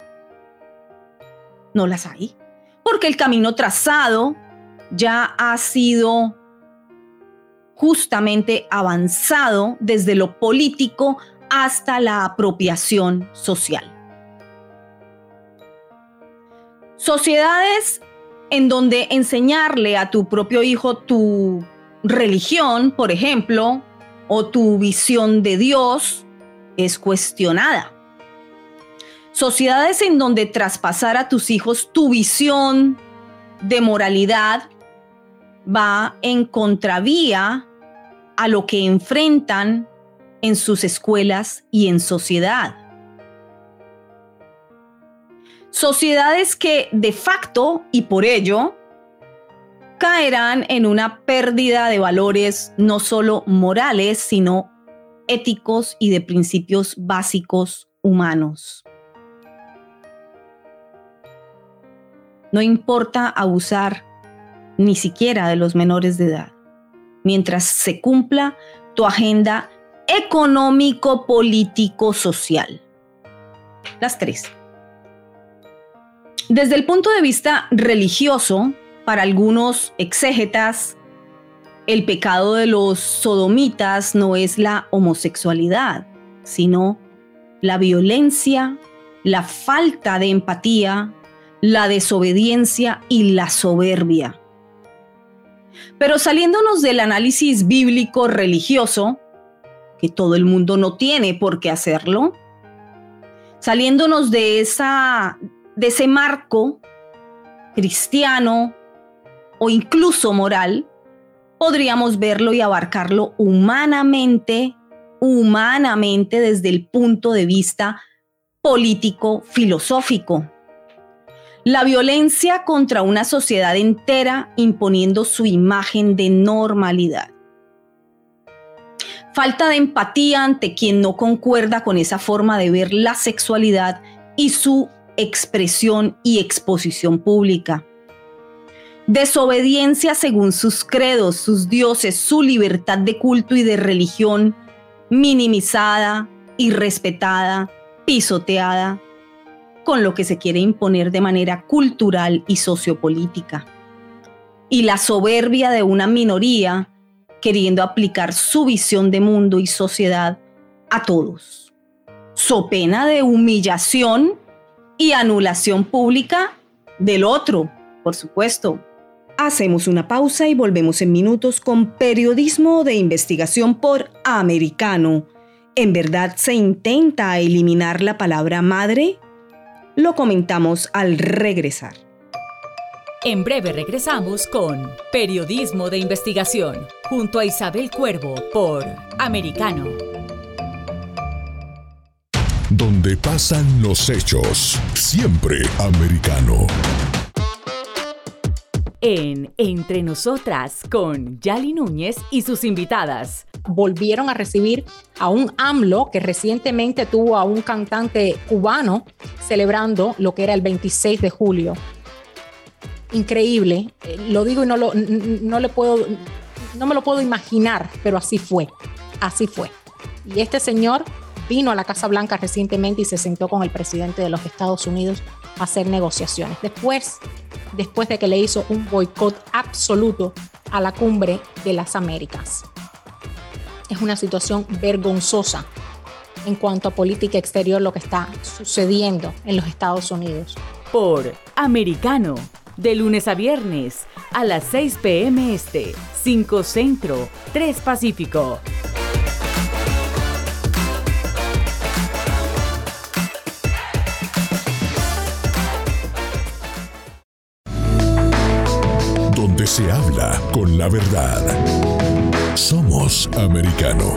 no 1.75 1.87
las 1.87 2.07
hay, 2.07 2.37
porque 2.83 3.07
el 3.07 3.17
camino 3.17 3.55
trazado 3.55 4.35
ya 4.91 5.25
ha 5.39 5.57
sido 5.59 6.37
justamente 7.75 8.67
avanzado 8.71 9.77
desde 9.81 10.15
lo 10.15 10.39
político 10.39 11.19
hasta 11.51 12.01
la 12.01 12.25
apropiación 12.25 13.29
social. 13.33 13.92
Sociedades 17.03 18.01
en 18.51 18.69
donde 18.69 19.09
enseñarle 19.11 19.97
a 19.97 20.13
tu 20.13 20.29
propio 20.29 20.63
hijo 20.63 20.99
tu 20.99 21.65
religión, 22.05 22.93
por 22.93 23.11
ejemplo, 23.11 23.83
o 24.29 24.47
tu 24.47 24.79
visión 24.79 25.43
de 25.43 25.57
Dios, 25.57 26.25
es 26.77 27.01
cuestionada. 27.01 27.93
Sociedades 29.33 30.01
en 30.01 30.17
donde 30.17 30.47
traspasar 30.47 31.17
a 31.17 31.29
tus 31.29 31.51
hijos 31.51 31.93
tu 31.93 32.09
visión 32.11 32.97
de 33.63 33.81
moralidad 33.81 34.71
va 35.67 36.15
en 36.23 36.45
contravía 36.45 37.67
a 38.37 38.47
lo 38.47 38.65
que 38.65 38.85
enfrentan 38.85 39.89
en 40.41 40.55
sus 40.55 40.85
escuelas 40.85 41.65
y 41.73 41.89
en 41.89 41.99
sociedad. 41.99 42.82
Sociedades 45.73 46.55
que 46.55 46.91
de 46.93 47.13
facto 47.13 47.83
y 47.93 48.03
por 48.03 48.27
ello 48.27 48.77
caerán 49.99 50.67
en 50.69 50.85
una 50.85 51.25
pérdida 51.25 51.89
de 51.89 51.99
valores 51.99 52.75
no 52.77 53.01
solo 53.01 53.43
morales, 53.47 54.19
sino 54.19 54.71
éticos 55.29 55.97
y 55.99 56.11
de 56.11 56.21
principios 56.21 56.95
básicos 56.99 57.89
humanos. 58.03 58.85
No 62.53 62.61
importa 62.61 63.31
abusar 63.31 64.05
ni 64.77 64.95
siquiera 64.95 65.49
de 65.49 65.57
los 65.57 65.75
menores 65.75 66.19
de 66.19 66.27
edad, 66.27 66.53
mientras 67.25 67.65
se 67.65 68.03
cumpla 68.03 68.59
tu 68.95 69.07
agenda 69.07 69.71
económico, 70.07 71.25
político, 71.25 72.13
social. 72.13 72.83
Las 74.01 74.19
tres. 74.19 74.53
Desde 76.49 76.75
el 76.75 76.85
punto 76.85 77.11
de 77.11 77.23
vista 77.23 77.67
religioso, 77.71 78.73
para 79.05 79.23
algunos 79.23 79.93
exégetas, 79.99 80.97
el 81.87 82.05
pecado 82.05 82.55
de 82.55 82.67
los 82.67 82.99
sodomitas 82.99 84.15
no 84.15 84.37
es 84.37 84.59
la 84.59 84.87
homosexualidad, 84.91 86.07
sino 86.43 86.99
la 87.61 87.79
violencia, 87.79 88.79
la 89.25 89.43
falta 89.43 90.19
de 90.19 90.31
empatía, 90.31 91.13
la 91.61 91.89
desobediencia 91.89 93.01
y 93.09 93.33
la 93.33 93.51
soberbia. 93.51 94.41
Pero 95.99 96.19
saliéndonos 96.19 96.83
del 96.83 97.01
análisis 97.01 97.67
bíblico 97.67 98.29
religioso, 98.29 99.19
que 99.99 100.09
todo 100.09 100.35
el 100.35 100.45
mundo 100.45 100.77
no 100.77 100.97
tiene 100.97 101.35
por 101.35 101.61
qué 101.61 101.71
hacerlo, 101.71 102.33
saliéndonos 103.61 104.31
de, 104.31 104.61
esa, 104.61 105.39
de 105.77 105.87
ese 105.87 106.07
marco 106.07 106.81
cristiano 107.75 108.75
o 109.59 109.71
incluso 109.71 110.33
moral, 110.33 110.87
podríamos 111.59 112.19
verlo 112.19 112.53
y 112.53 112.61
abarcarlo 112.61 113.35
humanamente, 113.39 114.75
humanamente 115.21 116.41
desde 116.41 116.69
el 116.69 116.87
punto 116.89 117.33
de 117.33 117.47
vista 117.47 118.03
político, 118.61 119.43
filosófico. 119.45 120.51
La 121.65 121.85
violencia 121.85 122.65
contra 122.65 123.03
una 123.03 123.25
sociedad 123.25 123.77
entera 123.77 124.53
imponiendo 124.57 125.25
su 125.25 125.47
imagen 125.47 126.17
de 126.17 126.31
normalidad. 126.31 127.31
Falta 129.33 129.69
de 129.69 129.77
empatía 129.77 130.45
ante 130.45 130.75
quien 130.75 131.01
no 131.01 131.17
concuerda 131.17 131.85
con 131.85 131.97
esa 131.97 132.19
forma 132.19 132.59
de 132.59 132.71
ver 132.71 132.93
la 132.93 133.15
sexualidad 133.15 134.03
y 134.37 134.51
su 134.51 134.89
expresión 135.17 136.17
y 136.23 136.39
exposición 136.39 137.19
pública 137.19 137.85
desobediencia 139.07 140.15
según 140.15 140.53
sus 140.53 140.85
credos, 140.85 141.37
sus 141.37 141.69
dioses, 141.69 142.17
su 142.17 142.43
libertad 142.43 142.99
de 142.99 143.19
culto 143.19 143.57
y 143.57 143.63
de 143.63 143.77
religión, 143.77 144.55
minimizada, 145.11 146.29
irrespetada, 146.57 147.71
pisoteada, 148.07 149.01
con 149.85 150.03
lo 150.05 150.15
que 150.15 150.25
se 150.25 150.39
quiere 150.39 150.61
imponer 150.61 151.11
de 151.11 151.21
manera 151.21 151.67
cultural 151.67 152.45
y 152.47 152.57
sociopolítica. 152.57 153.67
Y 154.69 154.83
la 154.83 154.97
soberbia 154.97 155.71
de 155.71 155.83
una 155.83 156.07
minoría 156.07 156.89
queriendo 157.41 157.83
aplicar 157.83 158.33
su 158.33 158.65
visión 158.65 159.11
de 159.11 159.21
mundo 159.21 159.59
y 159.59 159.67
sociedad 159.67 160.39
a 160.91 161.03
todos. 161.03 161.75
So 162.35 162.69
pena 162.71 163.07
de 163.07 163.23
humillación 163.23 164.35
y 165.03 165.13
anulación 165.13 165.83
pública 165.85 166.53
del 167.01 167.25
otro, 167.25 167.69
por 168.05 168.15
supuesto, 168.15 168.79
Hacemos 169.39 169.89
una 169.89 170.09
pausa 170.09 170.47
y 170.47 170.55
volvemos 170.55 171.01
en 171.01 171.11
minutos 171.11 171.59
con 171.59 171.97
periodismo 171.97 172.85
de 172.85 172.95
investigación 172.95 173.75
por 173.75 174.11
americano. 174.25 175.27
¿En 175.75 175.95
verdad 175.95 176.35
se 176.37 176.53
intenta 176.53 177.39
eliminar 177.39 178.03
la 178.03 178.19
palabra 178.19 178.61
madre? 178.61 179.19
Lo 179.97 180.15
comentamos 180.15 180.91
al 180.93 181.17
regresar. 181.17 181.95
En 183.25 183.43
breve 183.43 183.73
regresamos 183.73 184.47
con 184.47 184.91
Periodismo 185.11 185.89
de 185.89 185.99
Investigación 185.99 186.87
junto 187.09 187.39
a 187.39 187.47
Isabel 187.47 187.91
Cuervo 187.91 188.35
por 188.53 188.85
Americano. 189.19 189.87
Donde 192.77 193.19
pasan 193.19 193.83
los 193.83 194.09
hechos, 194.09 194.81
siempre 194.95 195.59
americano 195.79 196.67
en 199.03 199.53
Entre 199.59 200.03
Nosotras 200.03 200.83
con 200.91 201.41
Yali 201.41 201.75
Núñez 201.75 202.17
y 202.31 202.43
sus 202.43 202.65
invitadas. 202.65 203.47
Volvieron 203.69 204.31
a 204.31 204.35
recibir 204.35 204.85
a 205.19 205.29
un 205.29 205.53
AMLO 205.59 206.11
que 206.11 206.21
recientemente 206.21 207.05
tuvo 207.05 207.37
a 207.37 207.43
un 207.43 207.63
cantante 207.63 208.37
cubano 208.49 209.05
celebrando 209.47 210.15
lo 210.19 210.35
que 210.35 210.45
era 210.45 210.55
el 210.55 210.63
26 210.63 211.21
de 211.21 211.31
julio. 211.31 211.75
Increíble, 213.13 213.93
eh, 214.05 214.17
lo 214.29 214.45
digo 214.45 214.63
y 214.63 214.67
no, 214.67 214.77
lo, 214.77 214.95
no, 214.95 215.59
le 215.59 215.69
puedo, 215.69 216.07
no 216.77 216.87
me 216.87 216.95
lo 216.95 217.03
puedo 217.03 217.21
imaginar, 217.21 217.91
pero 218.05 218.17
así 218.17 218.39
fue, 218.39 218.69
así 219.21 219.49
fue. 219.49 219.69
Y 220.25 220.41
este 220.41 220.61
señor 220.61 221.05
vino 221.53 221.71
a 221.71 221.75
la 221.75 221.85
Casa 221.85 222.09
Blanca 222.09 222.39
recientemente 222.39 223.03
y 223.03 223.05
se 223.05 223.19
sentó 223.19 223.47
con 223.47 223.63
el 223.63 223.69
presidente 223.69 224.23
de 224.23 224.31
los 224.31 224.47
Estados 224.47 224.87
Unidos 224.87 225.23
a 225.59 225.65
hacer 225.65 225.87
negociaciones. 225.87 226.57
Después 226.63 227.19
después 227.77 228.09
de 228.09 228.19
que 228.19 228.27
le 228.27 228.39
hizo 228.39 228.65
un 228.71 228.89
boicot 228.89 229.35
absoluto 229.53 230.33
a 230.71 230.81
la 230.81 230.93
cumbre 230.93 231.41
de 231.63 231.75
las 231.75 231.95
Américas. 231.95 232.65
Es 233.91 234.01
una 234.01 234.17
situación 234.17 234.67
vergonzosa 234.81 235.67
en 236.47 236.55
cuanto 236.55 236.89
a 236.89 236.95
política 236.95 237.37
exterior 237.37 237.83
lo 237.83 237.93
que 237.93 237.99
está 237.99 238.29
sucediendo 238.43 239.35
en 239.45 239.57
los 239.57 239.67
Estados 239.67 240.11
Unidos. 240.11 240.55
Por 240.91 241.35
Americano, 241.55 242.37
de 242.79 242.95
lunes 242.95 243.29
a 243.29 243.35
viernes, 243.35 244.07
a 244.33 244.45
las 244.45 244.65
6 244.71 244.99
p.m. 245.03 245.55
Este, 245.55 245.95
5 246.23 246.63
Centro, 246.63 247.29
3 247.53 247.81
Pacífico. 247.83 248.59
Se 259.73 259.91
habla 259.91 260.39
con 260.53 260.77
la 260.77 260.87
verdad. 260.87 261.41
Somos 262.55 263.27
americano. 263.39 264.15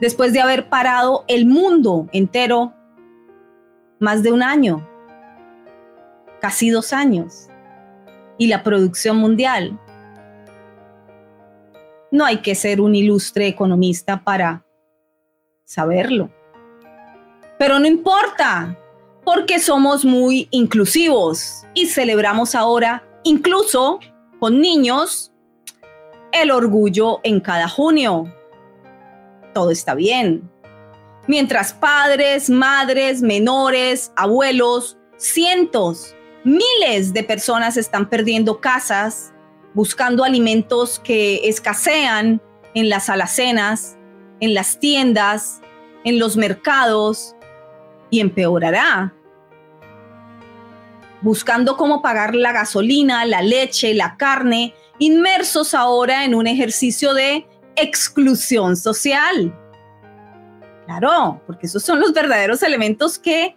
Después 0.00 0.32
de 0.32 0.40
haber 0.40 0.68
parado 0.68 1.24
el 1.28 1.46
mundo 1.46 2.08
entero 2.12 2.72
más 3.98 4.22
de 4.22 4.32
un 4.32 4.42
año, 4.42 4.88
casi 6.40 6.70
dos 6.70 6.92
años, 6.92 7.48
y 8.38 8.46
la 8.48 8.62
producción 8.62 9.18
mundial 9.18 9.78
no 12.10 12.24
hay 12.24 12.38
que 12.38 12.54
ser 12.54 12.80
un 12.80 12.94
ilustre 12.94 13.46
economista 13.46 14.22
para 14.24 14.64
saberlo. 15.64 16.30
Pero 17.58 17.78
no 17.78 17.86
importa, 17.86 18.76
porque 19.24 19.60
somos 19.60 20.04
muy 20.04 20.48
inclusivos 20.50 21.64
y 21.74 21.86
celebramos 21.86 22.54
ahora, 22.54 23.04
incluso 23.22 24.00
con 24.40 24.60
niños, 24.60 25.32
el 26.32 26.50
orgullo 26.50 27.20
en 27.22 27.40
cada 27.40 27.68
junio. 27.68 28.34
Todo 29.54 29.70
está 29.70 29.94
bien. 29.94 30.50
Mientras 31.28 31.72
padres, 31.72 32.50
madres, 32.50 33.22
menores, 33.22 34.12
abuelos, 34.16 34.98
cientos, 35.18 36.16
miles 36.42 37.12
de 37.12 37.22
personas 37.22 37.76
están 37.76 38.08
perdiendo 38.08 38.60
casas, 38.60 39.32
buscando 39.74 40.24
alimentos 40.24 40.98
que 40.98 41.48
escasean 41.48 42.42
en 42.74 42.88
las 42.88 43.08
alacenas, 43.08 43.96
en 44.40 44.54
las 44.54 44.80
tiendas, 44.80 45.60
en 46.04 46.18
los 46.18 46.36
mercados 46.36 47.36
y 48.12 48.20
empeorará. 48.20 49.12
Buscando 51.22 51.76
cómo 51.76 52.02
pagar 52.02 52.34
la 52.34 52.52
gasolina, 52.52 53.24
la 53.24 53.40
leche, 53.40 53.94
la 53.94 54.16
carne, 54.18 54.74
inmersos 54.98 55.72
ahora 55.72 56.24
en 56.24 56.34
un 56.34 56.46
ejercicio 56.46 57.14
de 57.14 57.46
exclusión 57.74 58.76
social. 58.76 59.58
Claro, 60.84 61.40
porque 61.46 61.66
esos 61.66 61.82
son 61.82 62.00
los 62.00 62.12
verdaderos 62.12 62.62
elementos 62.62 63.18
que 63.18 63.56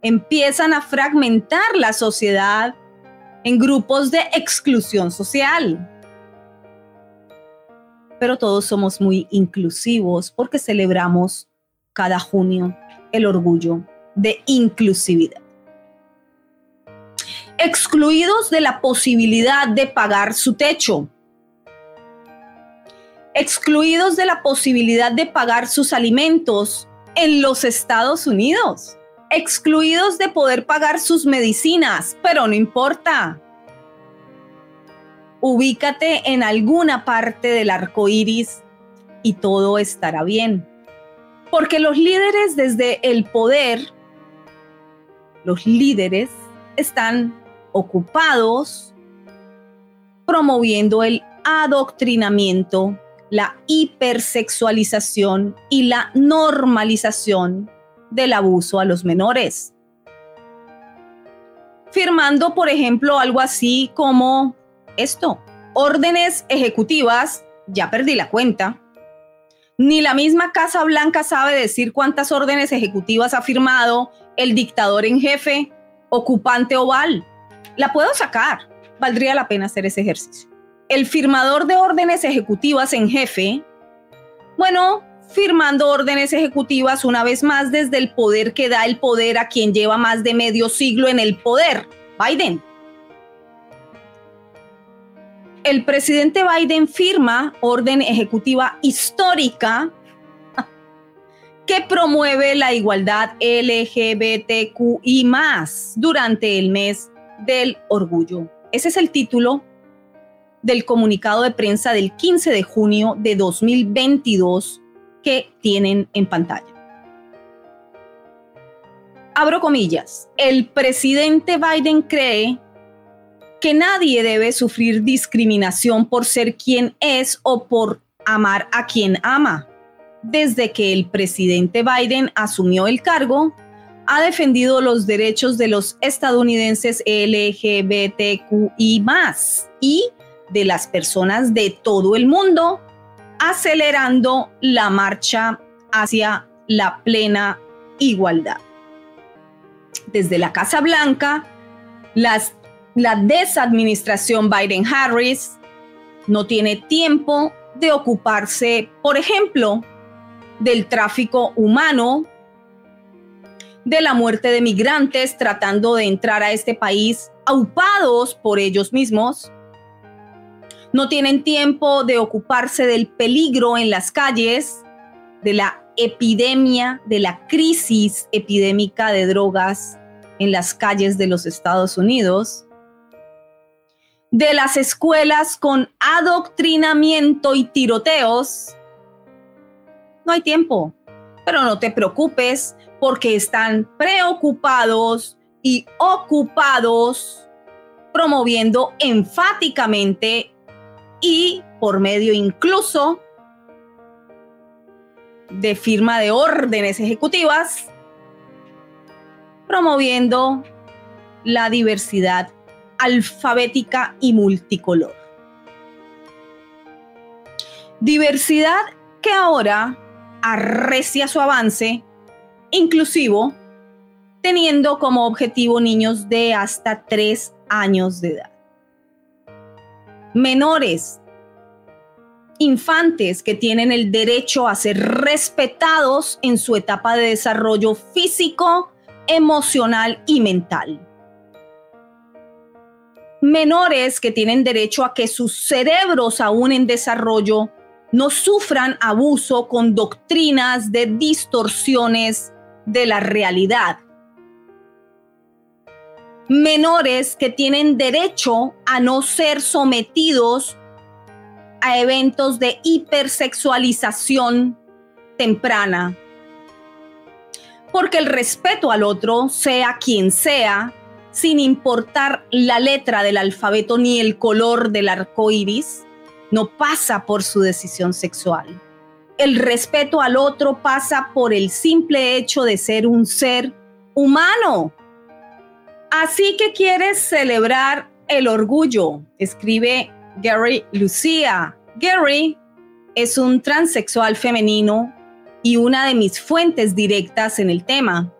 empiezan 0.00 0.72
a 0.72 0.80
fragmentar 0.80 1.76
la 1.76 1.92
sociedad 1.92 2.74
en 3.44 3.58
grupos 3.58 4.10
de 4.10 4.20
exclusión 4.34 5.10
social. 5.10 5.86
Pero 8.18 8.38
todos 8.38 8.64
somos 8.64 9.02
muy 9.02 9.26
inclusivos 9.30 10.30
porque 10.30 10.58
celebramos 10.58 11.50
cada 11.92 12.18
junio 12.18 12.74
el 13.12 13.26
orgullo 13.26 13.80
de 14.14 14.42
inclusividad. 14.46 15.40
Excluidos 17.58 18.50
de 18.50 18.60
la 18.60 18.80
posibilidad 18.80 19.68
de 19.68 19.86
pagar 19.86 20.34
su 20.34 20.54
techo. 20.54 21.08
Excluidos 23.34 24.16
de 24.16 24.26
la 24.26 24.42
posibilidad 24.42 25.12
de 25.12 25.26
pagar 25.26 25.68
sus 25.68 25.92
alimentos 25.92 26.88
en 27.14 27.40
los 27.40 27.64
Estados 27.64 28.26
Unidos 28.26 28.96
excluidos 29.32 30.18
de 30.18 30.28
poder 30.28 30.66
pagar 30.66 31.00
sus 31.00 31.24
medicinas, 31.24 32.16
pero 32.22 32.46
no 32.46 32.54
importa. 32.54 33.40
Ubícate 35.40 36.30
en 36.30 36.42
alguna 36.42 37.04
parte 37.04 37.48
del 37.48 37.70
arco 37.70 38.08
iris 38.08 38.62
y 39.22 39.32
todo 39.34 39.78
estará 39.78 40.22
bien. 40.22 40.68
Porque 41.52 41.78
los 41.80 41.98
líderes 41.98 42.56
desde 42.56 42.98
el 43.02 43.26
poder, 43.26 43.92
los 45.44 45.66
líderes 45.66 46.30
están 46.76 47.34
ocupados 47.72 48.94
promoviendo 50.24 51.02
el 51.02 51.22
adoctrinamiento, 51.44 52.98
la 53.28 53.54
hipersexualización 53.66 55.54
y 55.68 55.82
la 55.82 56.10
normalización 56.14 57.70
del 58.10 58.32
abuso 58.32 58.80
a 58.80 58.86
los 58.86 59.04
menores. 59.04 59.74
Firmando, 61.90 62.54
por 62.54 62.70
ejemplo, 62.70 63.18
algo 63.18 63.40
así 63.40 63.90
como 63.92 64.56
esto, 64.96 65.38
órdenes 65.74 66.46
ejecutivas, 66.48 67.44
ya 67.66 67.90
perdí 67.90 68.14
la 68.14 68.30
cuenta. 68.30 68.81
Ni 69.82 70.00
la 70.00 70.14
misma 70.14 70.52
Casa 70.52 70.84
Blanca 70.84 71.24
sabe 71.24 71.56
decir 71.56 71.92
cuántas 71.92 72.30
órdenes 72.30 72.70
ejecutivas 72.70 73.34
ha 73.34 73.42
firmado 73.42 74.12
el 74.36 74.54
dictador 74.54 75.04
en 75.04 75.20
jefe, 75.20 75.72
ocupante 76.08 76.76
oval. 76.76 77.26
La 77.76 77.92
puedo 77.92 78.14
sacar, 78.14 78.60
valdría 79.00 79.34
la 79.34 79.48
pena 79.48 79.66
hacer 79.66 79.84
ese 79.84 80.02
ejercicio. 80.02 80.48
El 80.88 81.04
firmador 81.04 81.66
de 81.66 81.74
órdenes 81.74 82.22
ejecutivas 82.22 82.92
en 82.92 83.10
jefe, 83.10 83.64
bueno, 84.56 85.02
firmando 85.28 85.88
órdenes 85.88 86.32
ejecutivas 86.32 87.04
una 87.04 87.24
vez 87.24 87.42
más 87.42 87.72
desde 87.72 87.98
el 87.98 88.14
poder 88.14 88.54
que 88.54 88.68
da 88.68 88.84
el 88.84 89.00
poder 89.00 89.36
a 89.36 89.48
quien 89.48 89.74
lleva 89.74 89.96
más 89.96 90.22
de 90.22 90.32
medio 90.32 90.68
siglo 90.68 91.08
en 91.08 91.18
el 91.18 91.38
poder, 91.38 91.88
Biden. 92.24 92.62
El 95.64 95.84
presidente 95.84 96.42
Biden 96.42 96.88
firma 96.88 97.54
orden 97.60 98.02
ejecutiva 98.02 98.78
histórica 98.82 99.92
que 101.66 101.80
promueve 101.88 102.56
la 102.56 102.72
igualdad 102.72 103.34
LGBTQI 103.40 105.24
durante 105.94 106.58
el 106.58 106.70
mes 106.70 107.12
del 107.46 107.78
orgullo. 107.88 108.50
Ese 108.72 108.88
es 108.88 108.96
el 108.96 109.10
título 109.10 109.62
del 110.62 110.84
comunicado 110.84 111.42
de 111.42 111.52
prensa 111.52 111.92
del 111.92 112.10
15 112.16 112.50
de 112.50 112.62
junio 112.64 113.14
de 113.18 113.36
2022 113.36 114.80
que 115.22 115.52
tienen 115.60 116.08
en 116.12 116.26
pantalla. 116.26 116.66
Abro 119.36 119.60
comillas, 119.60 120.28
el 120.36 120.66
presidente 120.66 121.56
Biden 121.56 122.02
cree 122.02 122.58
que 123.62 123.72
nadie 123.74 124.22
debe 124.24 124.50
sufrir 124.50 125.04
discriminación 125.04 126.06
por 126.06 126.24
ser 126.24 126.56
quien 126.56 126.96
es 126.98 127.38
o 127.44 127.68
por 127.68 128.02
amar 128.26 128.68
a 128.72 128.86
quien 128.86 129.18
ama. 129.22 129.68
Desde 130.24 130.72
que 130.72 130.92
el 130.92 131.08
presidente 131.08 131.84
Biden 131.84 132.32
asumió 132.34 132.88
el 132.88 133.02
cargo, 133.02 133.54
ha 134.08 134.20
defendido 134.20 134.80
los 134.80 135.06
derechos 135.06 135.58
de 135.58 135.68
los 135.68 135.96
estadounidenses 136.00 137.04
LGBTQI 137.06 139.04
y 139.80 140.10
de 140.50 140.64
las 140.64 140.88
personas 140.88 141.54
de 141.54 141.70
todo 141.70 142.16
el 142.16 142.26
mundo 142.26 142.80
acelerando 143.38 144.50
la 144.60 144.90
marcha 144.90 145.60
hacia 145.92 146.48
la 146.66 147.00
plena 147.04 147.60
igualdad. 148.00 148.58
Desde 150.12 150.38
la 150.38 150.52
Casa 150.52 150.80
Blanca, 150.80 151.44
las, 152.14 152.54
la 152.94 153.16
desadministración 153.16 154.50
Biden-Harris 154.50 155.58
no 156.26 156.46
tiene 156.46 156.76
tiempo 156.76 157.52
de 157.74 157.92
ocuparse, 157.92 158.90
por 159.02 159.16
ejemplo, 159.16 159.82
del 160.60 160.86
tráfico 160.86 161.52
humano, 161.56 162.24
de 163.84 164.00
la 164.00 164.14
muerte 164.14 164.48
de 164.48 164.60
migrantes 164.60 165.36
tratando 165.36 165.96
de 165.96 166.04
entrar 166.04 166.42
a 166.42 166.52
este 166.52 166.74
país 166.74 167.32
aupados 167.46 168.34
por 168.34 168.60
ellos 168.60 168.92
mismos, 168.92 169.50
no 170.92 171.08
tienen 171.08 171.42
tiempo 171.42 172.04
de 172.04 172.18
ocuparse 172.18 172.86
del 172.86 173.08
peligro 173.08 173.78
en 173.78 173.90
las 173.90 174.12
calles, 174.12 174.82
de 175.42 175.54
la 175.54 175.82
epidemia, 175.96 177.00
de 177.06 177.18
la 177.18 177.46
crisis 177.48 178.28
epidémica 178.30 179.10
de 179.10 179.26
drogas 179.26 179.98
en 180.38 180.52
las 180.52 180.74
calles 180.74 181.18
de 181.18 181.26
los 181.26 181.46
Estados 181.46 181.98
Unidos, 181.98 182.66
de 184.32 184.54
las 184.54 184.78
escuelas 184.78 185.58
con 185.58 185.90
adoctrinamiento 186.00 187.54
y 187.54 187.64
tiroteos, 187.64 188.74
no 190.24 190.32
hay 190.32 190.40
tiempo. 190.40 190.92
Pero 191.44 191.62
no 191.62 191.78
te 191.78 191.90
preocupes 191.90 192.74
porque 192.98 193.36
están 193.36 193.88
preocupados 193.98 195.36
y 195.62 195.86
ocupados 195.98 197.46
promoviendo 198.12 198.94
enfáticamente 198.98 200.52
y 201.20 201.62
por 201.78 202.00
medio 202.00 202.32
incluso 202.32 203.20
de 205.50 205.74
firma 205.74 206.20
de 206.20 206.30
órdenes 206.30 207.00
ejecutivas, 207.00 207.88
promoviendo 209.66 210.62
la 211.44 211.68
diversidad 211.68 212.50
alfabética 213.02 214.16
y 214.20 214.32
multicolor. 214.32 215.14
Diversidad 218.00 218.80
que 219.20 219.32
ahora 219.32 219.98
arrecia 220.40 221.26
su 221.26 221.40
avance 221.40 222.02
inclusivo, 222.70 223.54
teniendo 224.40 224.98
como 224.98 225.26
objetivo 225.26 225.80
niños 225.80 226.28
de 226.28 226.54
hasta 226.54 227.04
3 227.04 227.52
años 227.68 228.20
de 228.20 228.28
edad. 228.30 228.50
Menores, 230.34 231.20
infantes 232.58 233.42
que 233.42 233.54
tienen 233.54 233.92
el 233.92 234.12
derecho 234.12 234.68
a 234.68 234.74
ser 234.74 234.98
respetados 234.98 236.38
en 236.42 236.56
su 236.56 236.76
etapa 236.76 237.16
de 237.16 237.28
desarrollo 237.28 237.94
físico, 237.94 238.92
emocional 239.26 240.22
y 240.26 240.40
mental. 240.40 241.00
Menores 243.42 244.20
que 244.20 244.30
tienen 244.30 244.62
derecho 244.62 245.04
a 245.04 245.14
que 245.14 245.26
sus 245.26 245.66
cerebros 245.66 246.40
aún 246.40 246.70
en 246.70 246.86
desarrollo 246.86 247.70
no 248.12 248.30
sufran 248.30 248.96
abuso 249.00 249.66
con 249.66 249.96
doctrinas 249.96 250.92
de 250.92 251.06
distorsiones 251.06 252.52
de 252.86 253.04
la 253.06 253.18
realidad. 253.18 253.98
Menores 256.48 257.34
que 257.34 257.50
tienen 257.50 257.98
derecho 257.98 258.74
a 258.86 259.00
no 259.00 259.22
ser 259.22 259.60
sometidos 259.60 260.78
a 261.80 261.98
eventos 261.98 262.60
de 262.60 262.78
hipersexualización 262.84 264.78
temprana. 265.36 266.16
Porque 267.90 268.18
el 268.18 268.26
respeto 268.26 268.92
al 268.92 269.02
otro, 269.02 269.48
sea 269.48 269.98
quien 270.00 270.30
sea, 270.30 270.94
sin 271.32 271.58
importar 271.58 272.46
la 272.50 272.78
letra 272.78 273.22
del 273.22 273.38
alfabeto 273.38 273.98
ni 273.98 274.20
el 274.20 274.38
color 274.38 274.90
del 274.90 275.08
arco 275.08 275.50
iris, 275.50 276.04
no 276.50 276.68
pasa 276.76 277.24
por 277.26 277.42
su 277.42 277.60
decisión 277.60 278.12
sexual. 278.12 278.80
El 279.38 279.56
respeto 279.56 280.20
al 280.20 280.36
otro 280.36 280.82
pasa 280.82 281.30
por 281.34 281.54
el 281.54 281.70
simple 281.70 282.36
hecho 282.36 282.62
de 282.62 282.76
ser 282.76 283.06
un 283.06 283.26
ser 283.26 283.72
humano. 284.14 284.92
Así 286.10 286.56
que 286.58 286.72
quieres 286.72 287.18
celebrar 287.18 288.10
el 288.28 288.46
orgullo, 288.46 289.22
escribe 289.38 290.10
Gary 290.42 290.84
Lucía. 290.92 291.76
Gary 291.96 292.58
es 293.14 293.38
un 293.38 293.62
transexual 293.62 294.36
femenino 294.36 295.12
y 295.62 295.76
una 295.76 296.06
de 296.06 296.14
mis 296.14 296.38
fuentes 296.38 296.94
directas 296.94 297.58
en 297.58 297.70
el 297.70 297.84
tema 297.84 298.30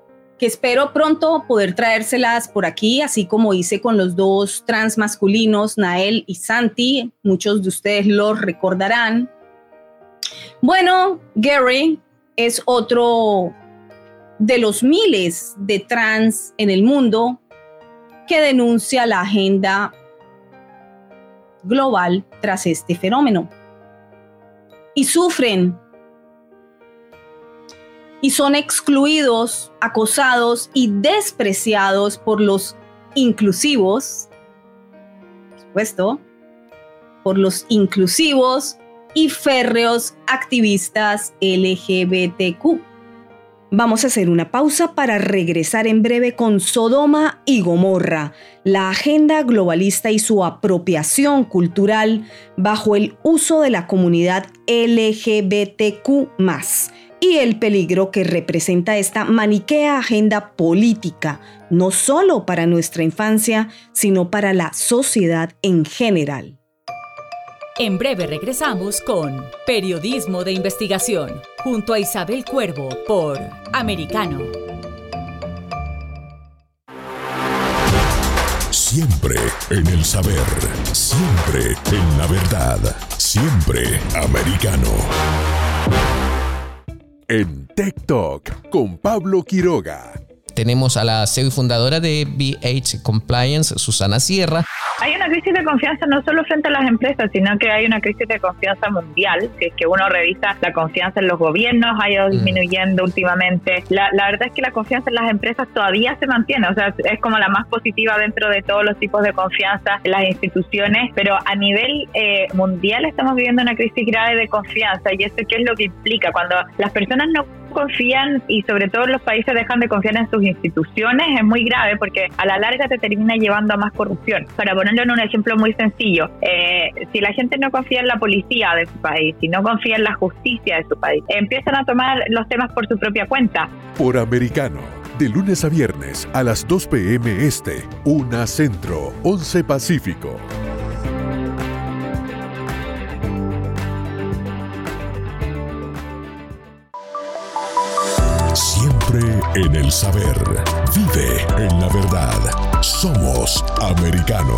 que 0.43 0.47
espero 0.47 0.93
pronto 0.93 1.45
poder 1.47 1.77
traérselas 1.77 2.49
por 2.49 2.67
aquí, 2.67 3.01
así 3.01 3.27
como 3.27 3.55
hice 3.55 3.81
con 3.81 3.97
los 3.97 4.17
dos 4.17 4.65
trans 4.67 4.99
masculinos, 4.99 5.79
Nael 5.79 6.25
y 6.27 6.35
Santi. 6.35 7.13
Muchos 7.23 7.63
de 7.63 7.69
ustedes 7.69 8.09
lo 8.09 8.35
recordarán. 8.35 9.31
Bueno, 10.61 11.21
Gary 11.37 12.01
es 12.35 12.61
otro 12.65 13.55
de 14.41 14.59
los 14.59 14.83
miles 14.83 15.55
de 15.59 15.79
trans 15.79 16.53
en 16.59 16.71
el 16.71 16.83
mundo 16.83 17.41
que 18.27 18.41
denuncia 18.41 19.07
la 19.07 19.21
agenda 19.21 19.95
global 21.63 22.25
tras 22.41 22.67
este 22.67 22.97
fenómeno. 22.97 23.49
Y 24.97 25.05
sufren 25.05 25.79
y 28.23 28.31
son 28.31 28.55
excluidos, 28.55 29.73
acosados 29.83 30.71
y 30.73 30.89
despreciados 30.91 32.17
por 32.17 32.41
los 32.41 32.77
inclusivos, 33.15 34.29
por 35.51 35.61
supuesto, 35.61 36.21
por 37.25 37.37
los 37.37 37.67
inclusivos 37.69 38.79
y 39.15 39.29
férreos 39.29 40.15
activistas 40.27 41.35
LGBTQ. 41.41 42.81
Vamos 43.75 44.05
a 44.05 44.09
hacer 44.09 44.29
una 44.29 44.51
pausa 44.51 44.95
para 44.95 45.17
regresar 45.17 45.87
en 45.87 46.03
breve 46.03 46.37
con 46.37 46.61
Sodoma 46.61 47.41
y 47.47 47.63
Gomorra, 47.63 48.35
la 48.65 48.91
agenda 48.91 49.43
globalista 49.43 50.11
y 50.11 50.19
su 50.19 50.45
apropiación 50.45 51.45
cultural 51.45 52.29
bajo 52.59 52.97
el 52.97 53.17
uso 53.23 53.63
de 53.63 53.71
la 53.71 53.87
comunidad 53.87 54.47
LGBTQ 54.67 56.39
y 57.23 57.39
el 57.39 57.57
peligro 57.57 58.11
que 58.11 58.25
representa 58.25 58.99
esta 58.99 59.25
maniquea 59.25 59.99
agenda 59.99 60.57
política, 60.57 61.39
no 61.71 61.93
solo 61.93 62.45
para 62.45 62.67
nuestra 62.67 63.05
infancia, 63.05 63.69
sino 63.93 64.29
para 64.29 64.53
la 64.53 64.73
sociedad 64.73 65.53
en 65.63 65.85
general. 65.85 66.59
En 67.79 67.97
breve 67.97 68.27
regresamos 68.27 69.01
con 69.01 69.41
Periodismo 69.65 70.43
de 70.43 70.51
Investigación, 70.51 71.41
junto 71.63 71.93
a 71.93 72.01
Isabel 72.01 72.45
Cuervo 72.45 72.89
por 73.07 73.39
Americano. 73.73 74.41
Siempre 78.71 79.37
en 79.71 79.87
el 79.87 80.05
saber, 80.05 80.43
siempre 80.91 81.77
en 81.93 82.19
la 82.19 82.27
verdad, 82.27 82.97
siempre 83.17 84.01
americano 84.17 86.12
en 87.33 87.67
Talk 88.07 88.69
con 88.69 88.99
Pablo 88.99 89.43
Quiroga. 89.43 90.32
Tenemos 90.55 90.97
a 90.97 91.05
la 91.05 91.27
CEO 91.27 91.49
y 91.49 91.51
fundadora 91.51 92.01
de 92.01 92.27
BH 92.29 93.03
Compliance, 93.03 93.79
Susana 93.79 94.21
Sierra. 94.21 94.65
Hay 95.01 95.15
una 95.17 95.27
crisis 95.27 95.53
de 95.53 95.65
confianza 95.65 96.07
no 96.07 96.23
solo 96.23 96.45
frente 96.45 96.69
a 96.69 96.71
las 96.71 96.87
empresas, 96.87 97.29
sino 97.33 97.59
que 97.59 97.71
hay 97.71 97.87
una 97.87 98.01
crisis 98.01 98.29
de 98.29 98.39
confianza 98.39 98.89
mundial. 98.91 99.51
Si 99.59 99.65
es 99.65 99.75
que 99.75 99.87
uno 99.87 100.09
revisa 100.09 100.57
la 100.61 100.73
confianza 100.73 101.21
en 101.21 101.27
los 101.27 101.39
gobiernos, 101.39 101.99
ha 102.01 102.09
ido 102.11 102.29
mm. 102.29 102.31
disminuyendo 102.31 103.05
últimamente. 103.05 103.83
La, 103.89 104.11
verdad 104.13 104.47
es 104.47 104.53
que 104.53 104.63
la 104.63 104.71
confianza 104.71 105.11
en 105.11 105.17
las 105.17 105.31
empresas 105.31 105.67
todavía 105.75 106.17
se 106.21 106.27
mantiene, 106.27 106.69
o 106.69 106.75
sea, 106.75 106.95
es 106.99 107.21
como 107.21 107.39
la 107.39 107.49
más 107.49 107.67
positiva 107.67 108.17
dentro 108.19 108.49
de 108.49 108.63
todos 108.63 108.85
los 108.85 108.97
tipos 108.99 109.23
de 109.23 109.33
confianza 109.33 110.01
en 110.05 110.11
las 110.11 110.25
instituciones, 110.25 111.11
pero 111.15 111.37
a 111.45 111.55
nivel 111.57 112.09
eh, 112.15 112.47
mundial 112.55 113.05
estamos 113.05 113.35
viviendo 113.35 113.63
una 113.63 113.75
crisis 113.75 114.07
grave 114.07 114.37
de 114.37 114.49
confianza 114.49 115.11
y 115.19 115.25
eso 115.25 115.35
qué 115.37 115.57
es 115.57 115.69
lo 115.69 115.75
que 115.75 115.85
implica 115.85 116.31
cuando 116.31 116.55
las 116.79 116.93
personas 116.93 117.29
no 117.33 117.45
confían 117.73 118.43
y 118.49 118.63
sobre 118.63 118.89
todo 118.89 119.07
los 119.07 119.21
países 119.23 119.55
dejan 119.55 119.81
de 119.81 119.89
confiar 119.89 120.17
en 120.17 120.31
sus 120.31 120.43
instituciones 120.43 121.27
es 121.39 121.45
muy 121.45 121.65
grave 121.65 121.97
porque 121.97 122.29
a 122.37 122.47
la 122.47 122.59
larga 122.59 122.89
te 122.89 122.99
termina 122.99 123.35
llevando 123.37 123.75
a 123.75 123.77
más 123.77 123.93
corrupción. 123.93 124.47
Para 124.57 124.75
ponerlo 124.75 125.03
en 125.03 125.11
un 125.11 125.21
ejemplo 125.21 125.57
muy 125.57 125.73
sencillo, 125.75 126.31
eh, 126.41 126.91
si 127.13 127.21
la 127.21 127.33
gente 127.33 127.59
no 127.59 127.71
confía 127.71 128.01
en 128.01 128.07
la 128.07 128.17
policía 128.17 128.75
de 128.77 128.87
su 128.87 128.99
país, 129.01 129.35
si 129.41 129.49
no 129.49 129.63
confía 129.63 129.97
en 129.97 130.05
la 130.05 130.15
justicia 130.15 130.77
de 130.77 130.85
su 130.89 130.99
país, 130.99 131.23
empiezan 131.29 131.77
a 131.77 131.85
tomar 131.85 132.25
los 132.29 132.49
temas 132.49 132.73
por 132.73 132.87
su 132.87 132.99
propia 132.99 133.27
cuenta. 133.27 133.69
Por 133.97 134.17
americano. 134.17 134.81
De 135.19 135.29
lunes 135.29 135.65
a 135.65 135.69
viernes 135.69 136.29
a 136.33 136.43
las 136.43 136.67
2 136.67 136.87
p.m. 136.89 137.47
Este, 137.47 137.85
1 138.05 138.47
Centro, 138.47 139.13
11 139.23 139.65
Pacífico. 139.65 140.41
En 149.55 149.77
el 149.77 149.91
saber. 149.91 150.37
Vive 150.95 151.43
en 151.59 151.81
la 151.81 151.89
verdad. 151.89 152.83
Somos 152.83 153.63
americano. 153.81 154.57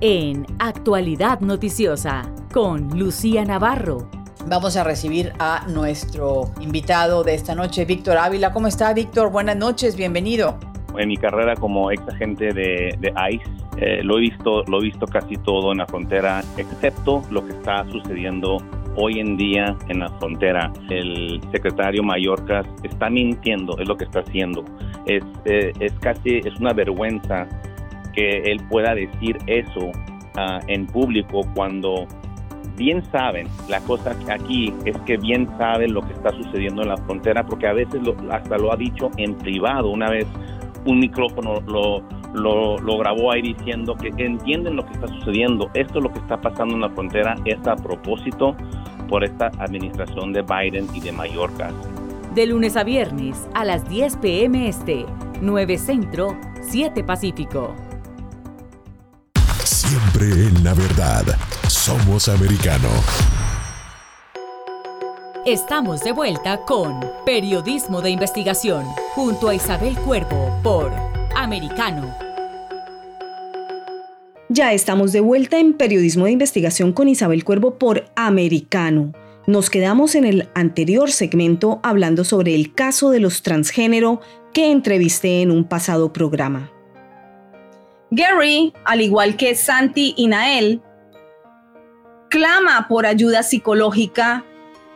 En 0.00 0.46
Actualidad 0.58 1.40
Noticiosa, 1.40 2.22
con 2.52 2.98
Lucía 2.98 3.44
Navarro. 3.44 4.10
Vamos 4.46 4.76
a 4.76 4.82
recibir 4.82 5.32
a 5.38 5.64
nuestro 5.68 6.50
invitado 6.60 7.22
de 7.22 7.34
esta 7.34 7.54
noche, 7.54 7.84
Víctor 7.84 8.16
Ávila. 8.16 8.52
¿Cómo 8.52 8.66
está, 8.66 8.92
Víctor? 8.92 9.30
Buenas 9.30 9.56
noches, 9.56 9.94
bienvenido. 9.94 10.58
En 10.98 11.08
mi 11.08 11.16
carrera 11.16 11.54
como 11.54 11.92
ex 11.92 12.02
agente 12.08 12.52
de, 12.52 12.96
de 12.98 13.14
ICE, 13.30 13.44
eh, 13.76 14.02
lo, 14.02 14.18
he 14.18 14.22
visto, 14.22 14.64
lo 14.64 14.80
he 14.80 14.84
visto 14.84 15.06
casi 15.06 15.36
todo 15.36 15.72
en 15.72 15.78
la 15.78 15.86
frontera, 15.86 16.40
excepto 16.56 17.22
lo 17.30 17.44
que 17.44 17.52
está 17.52 17.84
sucediendo 17.90 18.58
hoy 18.96 19.20
en 19.20 19.36
día 19.36 19.76
en 19.88 20.00
la 20.00 20.08
frontera. 20.18 20.72
El 20.88 21.40
secretario 21.52 22.02
Mallorca 22.02 22.64
está 22.82 23.08
mintiendo, 23.08 23.78
es 23.78 23.88
lo 23.88 23.96
que 23.96 24.04
está 24.04 24.20
haciendo. 24.20 24.64
Es, 25.06 25.24
eh, 25.44 25.72
es 25.80 25.92
casi, 26.00 26.38
es 26.38 26.58
una 26.60 26.72
vergüenza 26.72 27.46
que 28.12 28.42
él 28.42 28.60
pueda 28.68 28.94
decir 28.94 29.38
eso 29.46 29.92
ah, 30.36 30.60
en 30.66 30.86
público 30.86 31.42
cuando 31.54 32.06
bien 32.76 33.02
saben, 33.12 33.46
la 33.68 33.80
cosa 33.80 34.16
aquí 34.30 34.72
es 34.86 34.96
que 35.00 35.18
bien 35.18 35.46
saben 35.58 35.92
lo 35.92 36.00
que 36.00 36.14
está 36.14 36.30
sucediendo 36.32 36.82
en 36.82 36.88
la 36.88 36.96
frontera, 36.96 37.44
porque 37.44 37.66
a 37.66 37.74
veces 37.74 38.00
hasta 38.30 38.56
lo 38.56 38.72
ha 38.72 38.76
dicho 38.76 39.10
en 39.18 39.34
privado. 39.36 39.90
Una 39.90 40.08
vez 40.08 40.26
un 40.86 40.98
micrófono 40.98 41.60
lo, 41.66 42.02
lo, 42.34 42.78
lo, 42.78 42.98
grabó 42.98 43.32
ahí 43.32 43.42
diciendo 43.42 43.94
que 43.94 44.08
entienden 44.18 44.76
lo 44.76 44.86
que 44.86 44.92
está 44.92 45.08
sucediendo. 45.08 45.70
Esto 45.74 46.00
lo 46.00 46.12
que 46.12 46.18
está 46.20 46.40
pasando 46.40 46.74
en 46.74 46.80
la 46.82 46.90
frontera 46.90 47.34
es 47.44 47.66
a 47.66 47.76
propósito 47.76 48.56
por 49.08 49.24
esta 49.24 49.50
administración 49.58 50.32
de 50.32 50.42
Biden 50.42 50.86
y 50.94 51.00
de 51.00 51.12
Mallorca. 51.12 51.70
De 52.34 52.46
lunes 52.46 52.76
a 52.76 52.84
viernes 52.84 53.48
a 53.54 53.64
las 53.64 53.88
10 53.88 54.16
pm 54.18 54.68
este, 54.68 55.04
9 55.40 55.78
Centro, 55.78 56.38
7 56.62 57.02
Pacífico. 57.02 57.74
Siempre 59.64 60.26
en 60.26 60.62
la 60.62 60.74
verdad. 60.74 61.24
Somos 61.66 62.28
americano. 62.28 62.88
Estamos 65.46 66.04
de 66.04 66.12
vuelta 66.12 66.64
con 66.66 67.00
Periodismo 67.24 68.02
de 68.02 68.10
Investigación 68.10 68.84
junto 69.14 69.48
a 69.48 69.54
Isabel 69.54 69.96
Cuervo 69.96 70.60
por 70.62 70.92
Americano. 71.36 72.14
Ya 74.48 74.72
estamos 74.72 75.12
de 75.12 75.20
vuelta 75.20 75.58
en 75.58 75.74
Periodismo 75.74 76.24
de 76.24 76.32
Investigación 76.32 76.92
con 76.92 77.08
Isabel 77.08 77.44
Cuervo 77.44 77.78
por 77.78 78.06
Americano. 78.16 79.12
Nos 79.46 79.70
quedamos 79.70 80.14
en 80.14 80.24
el 80.24 80.48
anterior 80.54 81.10
segmento 81.10 81.80
hablando 81.82 82.24
sobre 82.24 82.54
el 82.54 82.74
caso 82.74 83.10
de 83.10 83.20
los 83.20 83.42
transgénero 83.42 84.20
que 84.52 84.70
entrevisté 84.70 85.42
en 85.42 85.50
un 85.50 85.64
pasado 85.64 86.12
programa. 86.12 86.70
Gary, 88.10 88.72
al 88.84 89.00
igual 89.00 89.36
que 89.36 89.54
Santi 89.54 90.14
y 90.16 90.26
Nael, 90.26 90.82
clama 92.28 92.86
por 92.88 93.06
ayuda 93.06 93.42
psicológica 93.42 94.44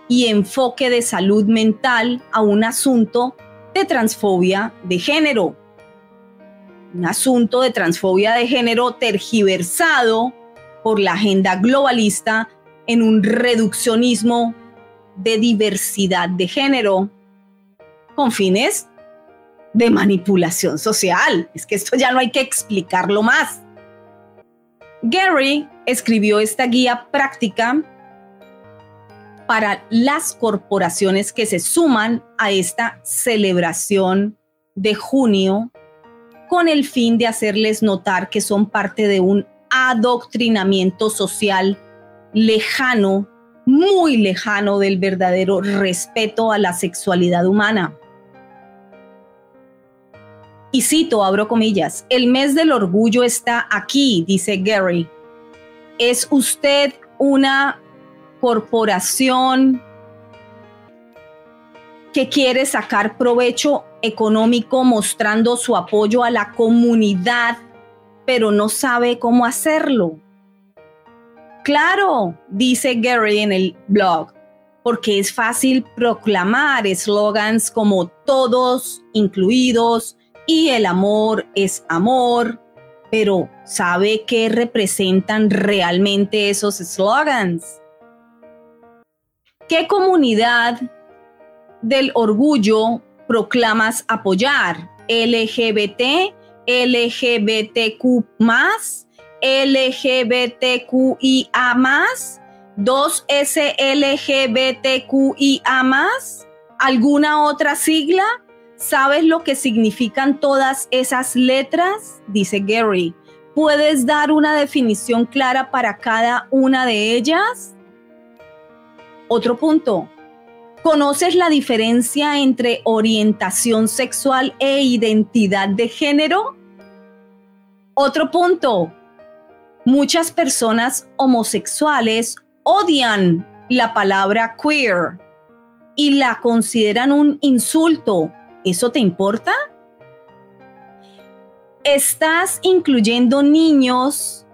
y 0.08 0.26
enfoque 0.26 0.90
de 0.90 1.02
salud 1.02 1.44
mental 1.44 2.22
a 2.32 2.42
un 2.42 2.64
asunto 2.64 3.36
de 3.74 3.84
transfobia 3.84 4.74
de 4.84 4.98
género. 4.98 5.63
Un 6.94 7.06
asunto 7.06 7.60
de 7.60 7.70
transfobia 7.70 8.34
de 8.34 8.46
género 8.46 8.94
tergiversado 8.94 10.32
por 10.84 11.00
la 11.00 11.14
agenda 11.14 11.56
globalista 11.56 12.48
en 12.86 13.02
un 13.02 13.22
reduccionismo 13.22 14.54
de 15.16 15.38
diversidad 15.38 16.28
de 16.28 16.46
género 16.46 17.10
con 18.14 18.30
fines 18.30 18.88
de 19.72 19.90
manipulación 19.90 20.78
social. 20.78 21.50
Es 21.54 21.66
que 21.66 21.74
esto 21.74 21.96
ya 21.96 22.12
no 22.12 22.20
hay 22.20 22.30
que 22.30 22.40
explicarlo 22.40 23.22
más. 23.22 23.60
Gary 25.02 25.68
escribió 25.86 26.38
esta 26.38 26.66
guía 26.66 27.08
práctica 27.10 27.82
para 29.46 29.84
las 29.90 30.32
corporaciones 30.32 31.32
que 31.32 31.44
se 31.44 31.58
suman 31.58 32.22
a 32.38 32.50
esta 32.50 33.00
celebración 33.02 34.38
de 34.74 34.94
junio 34.94 35.70
con 36.48 36.68
el 36.68 36.84
fin 36.84 37.18
de 37.18 37.26
hacerles 37.26 37.82
notar 37.82 38.30
que 38.30 38.40
son 38.40 38.68
parte 38.68 39.08
de 39.08 39.20
un 39.20 39.46
adoctrinamiento 39.70 41.10
social 41.10 41.78
lejano, 42.32 43.28
muy 43.66 44.16
lejano 44.16 44.78
del 44.78 44.98
verdadero 44.98 45.60
respeto 45.60 46.52
a 46.52 46.58
la 46.58 46.72
sexualidad 46.72 47.46
humana. 47.46 47.96
Y 50.70 50.82
cito, 50.82 51.24
abro 51.24 51.46
comillas, 51.46 52.04
el 52.08 52.26
mes 52.26 52.54
del 52.54 52.72
orgullo 52.72 53.22
está 53.22 53.68
aquí, 53.70 54.24
dice 54.26 54.56
Gary. 54.56 55.08
¿Es 55.98 56.26
usted 56.30 56.94
una 57.18 57.80
corporación 58.40 59.80
que 62.14 62.28
quiere 62.28 62.64
sacar 62.64 63.18
provecho 63.18 63.84
económico 64.00 64.84
mostrando 64.84 65.56
su 65.56 65.76
apoyo 65.76 66.22
a 66.22 66.30
la 66.30 66.52
comunidad, 66.52 67.58
pero 68.24 68.52
no 68.52 68.68
sabe 68.68 69.18
cómo 69.18 69.44
hacerlo? 69.44 70.20
Claro, 71.64 72.38
dice 72.48 72.94
Gary 72.94 73.40
en 73.40 73.52
el 73.52 73.76
blog, 73.88 74.32
porque 74.84 75.18
es 75.18 75.32
fácil 75.32 75.84
proclamar 75.96 76.86
eslogans 76.86 77.68
como 77.68 78.06
todos 78.06 79.02
incluidos, 79.12 80.16
y 80.46 80.68
el 80.68 80.86
amor 80.86 81.46
es 81.56 81.84
amor, 81.88 82.60
pero 83.10 83.48
¿sabe 83.64 84.24
qué 84.24 84.48
representan 84.48 85.50
realmente 85.50 86.48
esos 86.48 86.76
slogans? 86.76 87.80
¿Qué 89.68 89.88
comunidad 89.88 90.80
del 91.84 92.10
orgullo 92.14 93.00
proclamas 93.26 94.04
apoyar? 94.08 94.90
LGBT, 95.08 96.32
LGBTQ 96.66 98.24
LGBTQIA 99.44 100.94
más, 101.76 102.40
2SLGBTQIA 102.78 104.04
alguna 106.78 107.44
otra 107.44 107.76
sigla? 107.76 108.24
¿Sabes 108.76 109.24
lo 109.24 109.44
que 109.44 109.54
significan 109.54 110.40
todas 110.40 110.88
esas 110.90 111.36
letras? 111.36 112.22
Dice 112.28 112.60
Gary. 112.60 113.14
¿Puedes 113.54 114.04
dar 114.04 114.32
una 114.32 114.56
definición 114.56 115.26
clara 115.26 115.70
para 115.70 115.98
cada 115.98 116.48
una 116.50 116.86
de 116.86 117.14
ellas? 117.14 117.74
Otro 119.28 119.56
punto. 119.56 120.08
¿Conoces 120.84 121.34
la 121.34 121.48
diferencia 121.48 122.38
entre 122.38 122.82
orientación 122.84 123.88
sexual 123.88 124.54
e 124.58 124.82
identidad 124.82 125.70
de 125.70 125.88
género? 125.88 126.58
Otro 127.94 128.30
punto. 128.30 128.92
Muchas 129.86 130.30
personas 130.30 131.08
homosexuales 131.16 132.36
odian 132.64 133.48
la 133.70 133.94
palabra 133.94 134.56
queer 134.62 135.18
y 135.96 136.18
la 136.18 136.38
consideran 136.42 137.12
un 137.12 137.38
insulto 137.40 138.30
¿Eso 138.62 138.92
te 138.92 138.98
importa? 138.98 139.52
¿Estás 141.82 142.60
incluyendo 142.62 143.42
niños 143.42 144.46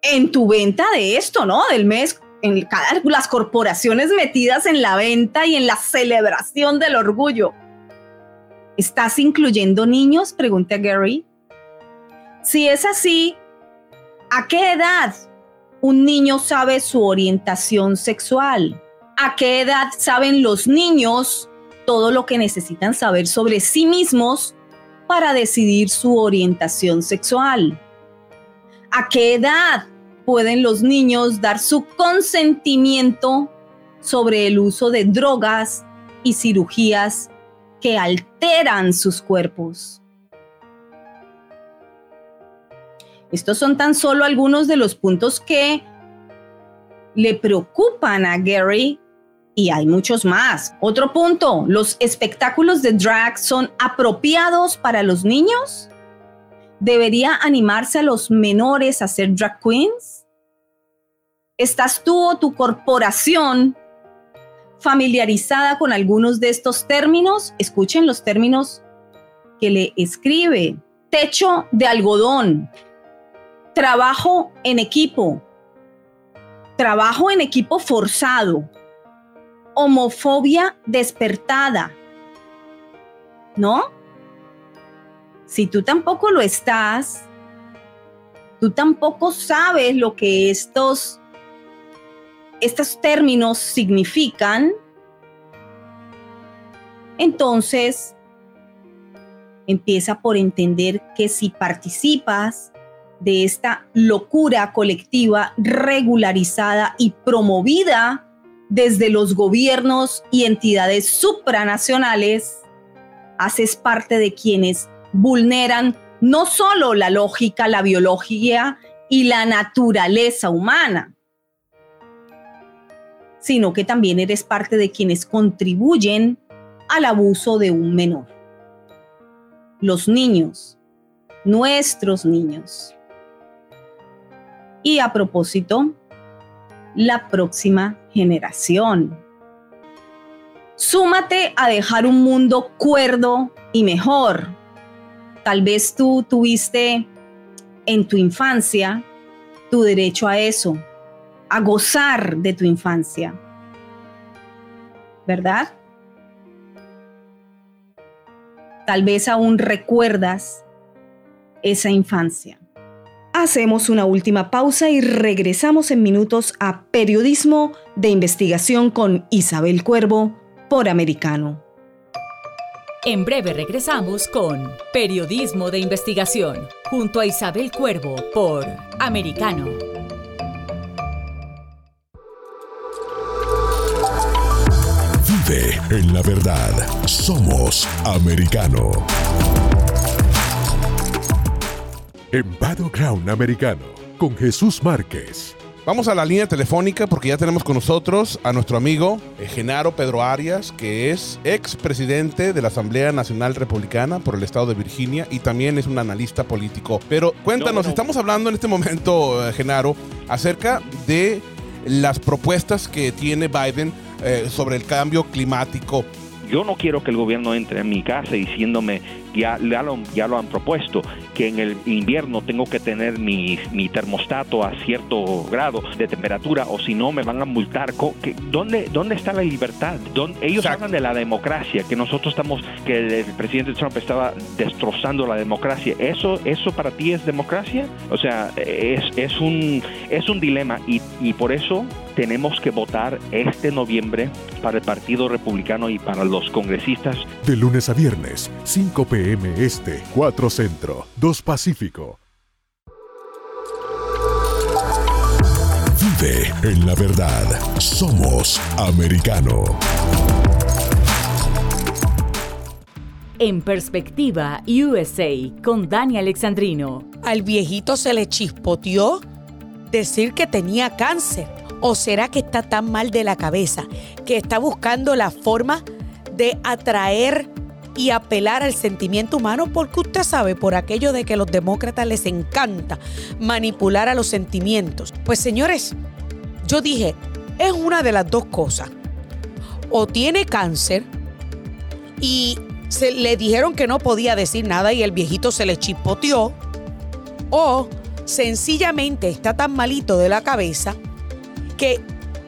en 0.00 0.32
tu 0.32 0.48
venta 0.48 0.84
de 0.94 1.16
esto, 1.18 1.44
¿no? 1.44 1.62
Del 1.70 1.84
mes, 1.84 2.21
en 2.42 2.68
las 3.04 3.28
corporaciones 3.28 4.10
metidas 4.10 4.66
en 4.66 4.82
la 4.82 4.96
venta 4.96 5.46
y 5.46 5.56
en 5.56 5.66
la 5.66 5.76
celebración 5.76 6.78
del 6.78 6.96
orgullo. 6.96 7.52
¿Estás 8.76 9.18
incluyendo 9.18 9.86
niños? 9.86 10.32
Pregunta 10.32 10.76
Gary. 10.76 11.24
Si 12.42 12.68
es 12.68 12.84
así, 12.84 13.36
¿a 14.30 14.48
qué 14.48 14.72
edad 14.72 15.14
un 15.80 16.04
niño 16.04 16.38
sabe 16.38 16.80
su 16.80 17.04
orientación 17.04 17.96
sexual? 17.96 18.82
a 19.22 19.36
qué 19.36 19.60
edad 19.60 19.88
saben 19.96 20.42
los 20.42 20.66
niños 20.66 21.48
todo 21.86 22.10
lo 22.10 22.26
que 22.26 22.38
necesitan 22.38 22.92
saber 22.92 23.26
sobre 23.26 23.60
sí 23.60 23.86
mismos 23.86 24.54
para 25.06 25.32
decidir 25.32 25.90
su 25.90 26.18
orientación 26.18 27.02
sexual. 27.02 27.80
¿A 28.90 29.08
qué 29.08 29.34
edad 29.34 29.86
pueden 30.24 30.62
los 30.62 30.82
niños 30.82 31.40
dar 31.40 31.58
su 31.58 31.84
consentimiento 31.96 33.50
sobre 34.00 34.46
el 34.46 34.58
uso 34.58 34.90
de 34.90 35.04
drogas 35.04 35.84
y 36.22 36.34
cirugías 36.34 37.30
que 37.80 37.98
alteran 37.98 38.92
sus 38.92 39.22
cuerpos? 39.22 40.02
Estos 43.30 43.56
son 43.56 43.76
tan 43.76 43.94
solo 43.94 44.24
algunos 44.24 44.68
de 44.68 44.76
los 44.76 44.94
puntos 44.94 45.40
que 45.40 45.82
le 47.14 47.34
preocupan 47.34 48.26
a 48.26 48.36
Gary 48.38 49.00
y 49.54 49.70
hay 49.70 49.86
muchos 49.86 50.24
más. 50.24 50.74
Otro 50.80 51.12
punto, 51.12 51.64
¿los 51.66 51.96
espectáculos 52.00 52.82
de 52.82 52.92
drag 52.92 53.38
son 53.38 53.70
apropiados 53.78 54.76
para 54.76 55.02
los 55.02 55.24
niños? 55.24 55.88
¿Debería 56.82 57.38
animarse 57.40 58.00
a 58.00 58.02
los 58.02 58.28
menores 58.28 59.02
a 59.02 59.06
ser 59.06 59.36
drag 59.36 59.60
queens? 59.60 60.26
¿Estás 61.56 62.02
tú 62.02 62.30
o 62.30 62.38
tu 62.38 62.56
corporación 62.56 63.76
familiarizada 64.80 65.78
con 65.78 65.92
algunos 65.92 66.40
de 66.40 66.48
estos 66.48 66.88
términos? 66.88 67.54
Escuchen 67.60 68.04
los 68.04 68.24
términos 68.24 68.82
que 69.60 69.70
le 69.70 69.92
escribe. 69.96 70.76
Techo 71.08 71.68
de 71.70 71.86
algodón, 71.86 72.68
trabajo 73.76 74.50
en 74.64 74.80
equipo, 74.80 75.40
trabajo 76.76 77.30
en 77.30 77.42
equipo 77.42 77.78
forzado, 77.78 78.68
homofobia 79.74 80.76
despertada, 80.86 81.92
¿no? 83.54 84.01
Si 85.52 85.66
tú 85.66 85.82
tampoco 85.82 86.30
lo 86.30 86.40
estás, 86.40 87.24
tú 88.58 88.70
tampoco 88.70 89.32
sabes 89.32 89.94
lo 89.94 90.16
que 90.16 90.48
estos, 90.50 91.20
estos 92.62 92.98
términos 93.02 93.58
significan, 93.58 94.72
entonces 97.18 98.16
empieza 99.66 100.22
por 100.22 100.38
entender 100.38 101.02
que 101.14 101.28
si 101.28 101.50
participas 101.50 102.72
de 103.20 103.44
esta 103.44 103.86
locura 103.92 104.72
colectiva 104.72 105.52
regularizada 105.58 106.94
y 106.96 107.10
promovida 107.26 108.26
desde 108.70 109.10
los 109.10 109.34
gobiernos 109.34 110.24
y 110.30 110.46
entidades 110.46 111.10
supranacionales, 111.10 112.62
haces 113.36 113.76
parte 113.76 114.18
de 114.18 114.32
quienes 114.32 114.88
vulneran 115.12 115.96
no 116.20 116.46
solo 116.46 116.94
la 116.94 117.10
lógica, 117.10 117.68
la 117.68 117.82
biología 117.82 118.78
y 119.08 119.24
la 119.24 119.44
naturaleza 119.44 120.50
humana, 120.50 121.14
sino 123.38 123.72
que 123.72 123.84
también 123.84 124.20
eres 124.20 124.44
parte 124.44 124.76
de 124.76 124.90
quienes 124.90 125.26
contribuyen 125.26 126.38
al 126.88 127.04
abuso 127.04 127.58
de 127.58 127.70
un 127.70 127.94
menor. 127.94 128.26
Los 129.80 130.06
niños, 130.06 130.78
nuestros 131.44 132.24
niños. 132.24 132.94
Y 134.84 135.00
a 135.00 135.12
propósito, 135.12 135.92
la 136.94 137.28
próxima 137.28 137.98
generación. 138.12 139.18
Súmate 140.76 141.52
a 141.56 141.68
dejar 141.68 142.06
un 142.06 142.22
mundo 142.22 142.70
cuerdo 142.78 143.50
y 143.72 143.84
mejor. 143.84 144.61
Tal 145.44 145.62
vez 145.62 145.94
tú 145.94 146.24
tuviste 146.28 147.06
en 147.86 148.06
tu 148.06 148.16
infancia 148.16 149.04
tu 149.70 149.82
derecho 149.82 150.28
a 150.28 150.38
eso, 150.38 150.76
a 151.48 151.60
gozar 151.60 152.36
de 152.36 152.52
tu 152.52 152.64
infancia. 152.64 153.34
¿Verdad? 155.26 155.72
Tal 158.86 159.02
vez 159.04 159.28
aún 159.28 159.58
recuerdas 159.58 160.64
esa 161.62 161.90
infancia. 161.90 162.58
Hacemos 163.32 163.88
una 163.88 164.04
última 164.04 164.50
pausa 164.50 164.90
y 164.90 165.00
regresamos 165.00 165.90
en 165.90 166.02
minutos 166.02 166.52
a 166.60 166.84
Periodismo 166.90 167.72
de 167.96 168.10
Investigación 168.10 168.90
con 168.90 169.26
Isabel 169.30 169.84
Cuervo 169.84 170.36
por 170.68 170.88
Americano. 170.88 171.64
En 173.04 173.24
breve 173.24 173.52
regresamos 173.52 174.28
con 174.28 174.70
Periodismo 174.92 175.72
de 175.72 175.80
Investigación 175.80 176.68
junto 176.88 177.18
a 177.18 177.26
Isabel 177.26 177.72
Cuervo 177.72 178.14
por 178.32 178.64
Americano. 179.00 179.66
Vive 185.26 185.80
en 185.90 186.14
la 186.14 186.22
verdad. 186.22 186.70
Somos 187.08 187.88
Americano. 188.04 188.92
En 192.30 192.56
Battleground 192.60 193.28
Americano, 193.28 193.82
con 194.16 194.36
Jesús 194.36 194.80
Márquez. 194.80 195.56
Vamos 195.84 196.06
a 196.06 196.14
la 196.14 196.24
línea 196.24 196.46
telefónica 196.46 197.08
porque 197.08 197.26
ya 197.26 197.36
tenemos 197.36 197.64
con 197.64 197.74
nosotros 197.74 198.38
a 198.44 198.52
nuestro 198.52 198.76
amigo 198.76 199.20
eh, 199.40 199.48
Genaro 199.48 199.96
Pedro 199.96 200.22
Arias, 200.22 200.70
que 200.70 201.10
es 201.10 201.40
ex 201.42 201.74
presidente 201.74 202.52
de 202.52 202.62
la 202.62 202.68
Asamblea 202.68 203.10
Nacional 203.10 203.56
Republicana 203.56 204.20
por 204.20 204.36
el 204.36 204.44
estado 204.44 204.66
de 204.66 204.74
Virginia 204.74 205.26
y 205.28 205.40
también 205.40 205.78
es 205.78 205.88
un 205.88 205.98
analista 205.98 206.44
político. 206.44 207.00
Pero 207.08 207.32
cuéntanos, 207.42 207.88
estamos 207.88 208.16
hablando 208.16 208.48
en 208.48 208.54
este 208.54 208.68
momento, 208.68 209.48
eh, 209.48 209.52
Genaro, 209.52 209.96
acerca 210.28 210.80
de 211.08 211.42
las 211.84 212.20
propuestas 212.20 212.86
que 212.86 213.10
tiene 213.10 213.48
Biden 213.48 213.92
eh, 214.22 214.46
sobre 214.48 214.76
el 214.76 214.84
cambio 214.84 215.24
climático. 215.24 216.04
Yo 216.48 216.62
no 216.62 216.76
quiero 216.76 217.02
que 217.02 217.10
el 217.10 217.16
gobierno 217.16 217.54
entre 217.54 217.80
en 217.80 217.88
mi 217.88 218.04
casa 218.04 218.34
diciéndome 218.34 219.02
ya, 219.34 219.58
ya, 219.58 219.82
lo, 219.82 219.98
ya 220.14 220.28
lo 220.28 220.38
han 220.38 220.46
propuesto, 220.46 221.02
que 221.34 221.48
en 221.48 221.58
el 221.58 221.76
invierno 221.86 222.42
tengo 222.42 222.64
que 222.64 222.80
tener 222.80 223.18
mi, 223.18 223.58
mi 223.72 223.88
termostato 223.88 224.64
a 224.64 224.72
cierto 224.84 225.44
grado 225.44 225.82
de 225.96 226.08
temperatura 226.08 226.66
o 226.68 226.78
si 226.78 226.94
no 226.94 227.12
me 227.12 227.22
van 227.22 227.40
a 227.40 227.44
multar. 227.44 227.92
¿Dónde, 228.50 228.88
dónde 228.92 229.14
está 229.14 229.32
la 229.32 229.42
libertad? 229.42 229.96
¿Dónde, 230.14 230.46
ellos 230.46 230.66
hablan 230.66 230.90
de 230.90 231.00
la 231.00 231.14
democracia, 231.14 231.84
que 231.88 231.96
nosotros 231.96 232.32
estamos, 232.32 232.62
que 232.84 233.20
el, 233.20 233.24
presidente 233.36 233.72
Trump 233.72 233.96
estaba 233.96 234.34
destrozando 234.56 235.26
la 235.26 235.36
democracia. 235.36 235.94
¿Eso, 235.98 236.40
eso 236.44 236.72
para 236.72 236.90
ti 236.90 237.12
es 237.12 237.24
democracia? 237.24 237.86
O 238.10 238.16
sea, 238.16 238.50
es, 238.56 239.04
es, 239.16 239.40
un, 239.40 239.82
es 240.10 240.28
un 240.28 240.40
dilema 240.40 240.80
y, 240.86 241.00
y 241.20 241.32
por 241.32 241.52
eso 241.52 241.84
tenemos 242.14 242.60
que 242.60 242.70
votar 242.70 243.18
este 243.30 243.70
noviembre 243.70 244.30
para 244.62 244.78
el 244.78 244.84
Partido 244.84 245.28
Republicano 245.28 245.90
y 245.90 245.98
para 245.98 246.24
los 246.24 246.50
congresistas. 246.50 247.16
De 247.46 247.56
lunes 247.56 247.88
a 247.88 247.94
viernes, 247.94 248.50
5 248.64 249.04
pm 249.04 249.54
este, 249.56 250.02
4 250.14 250.50
centro, 250.50 251.06
2 251.16 251.42
pacífico. 251.42 252.18
Vive 256.00 256.52
en 256.62 256.86
la 256.86 256.94
verdad. 256.94 257.44
Somos 257.78 258.60
americano. 258.78 259.64
En 263.38 263.60
perspectiva, 263.60 264.62
USA 264.68 265.34
con 265.64 265.88
Dani 265.88 266.18
Alexandrino. 266.18 267.10
Al 267.24 267.42
viejito 267.42 267.96
se 267.96 268.14
le 268.14 268.28
chispoteó 268.28 269.20
decir 269.90 270.32
que 270.32 270.46
tenía 270.46 270.96
cáncer 270.96 271.61
¿O 271.84 271.96
será 271.96 272.28
que 272.28 272.38
está 272.38 272.62
tan 272.62 272.90
mal 272.92 273.10
de 273.10 273.24
la 273.24 273.34
cabeza 273.34 273.88
que 274.24 274.36
está 274.36 274.58
buscando 274.58 275.16
la 275.16 275.32
forma 275.32 275.82
de 276.36 276.56
atraer 276.62 277.50
y 277.96 278.10
apelar 278.10 278.62
al 278.62 278.72
sentimiento 278.72 279.38
humano? 279.38 279.66
Porque 279.72 279.98
usted 279.98 280.22
sabe, 280.22 280.54
por 280.54 280.76
aquello 280.76 281.12
de 281.12 281.24
que 281.24 281.34
a 281.34 281.36
los 281.36 281.48
demócratas 281.48 282.06
les 282.06 282.24
encanta 282.26 283.00
manipular 283.40 284.08
a 284.08 284.14
los 284.14 284.28
sentimientos. 284.28 285.12
Pues 285.24 285.40
señores, 285.40 285.96
yo 286.68 286.80
dije, 286.80 287.16
es 287.58 287.72
una 287.72 288.04
de 288.04 288.12
las 288.12 288.30
dos 288.30 288.44
cosas. 288.44 288.88
O 289.90 290.06
tiene 290.06 290.46
cáncer 290.46 291.02
y 292.20 292.60
se 292.90 293.10
le 293.10 293.36
dijeron 293.36 293.74
que 293.74 293.88
no 293.88 293.98
podía 293.98 294.36
decir 294.36 294.68
nada 294.68 294.92
y 294.92 295.02
el 295.02 295.10
viejito 295.10 295.50
se 295.50 295.66
le 295.66 295.76
chipoteó. 295.76 296.52
O 297.50 297.88
sencillamente 298.24 299.28
está 299.28 299.56
tan 299.56 299.74
malito 299.74 300.16
de 300.16 300.28
la 300.28 300.42
cabeza 300.42 300.94
que 301.82 302.00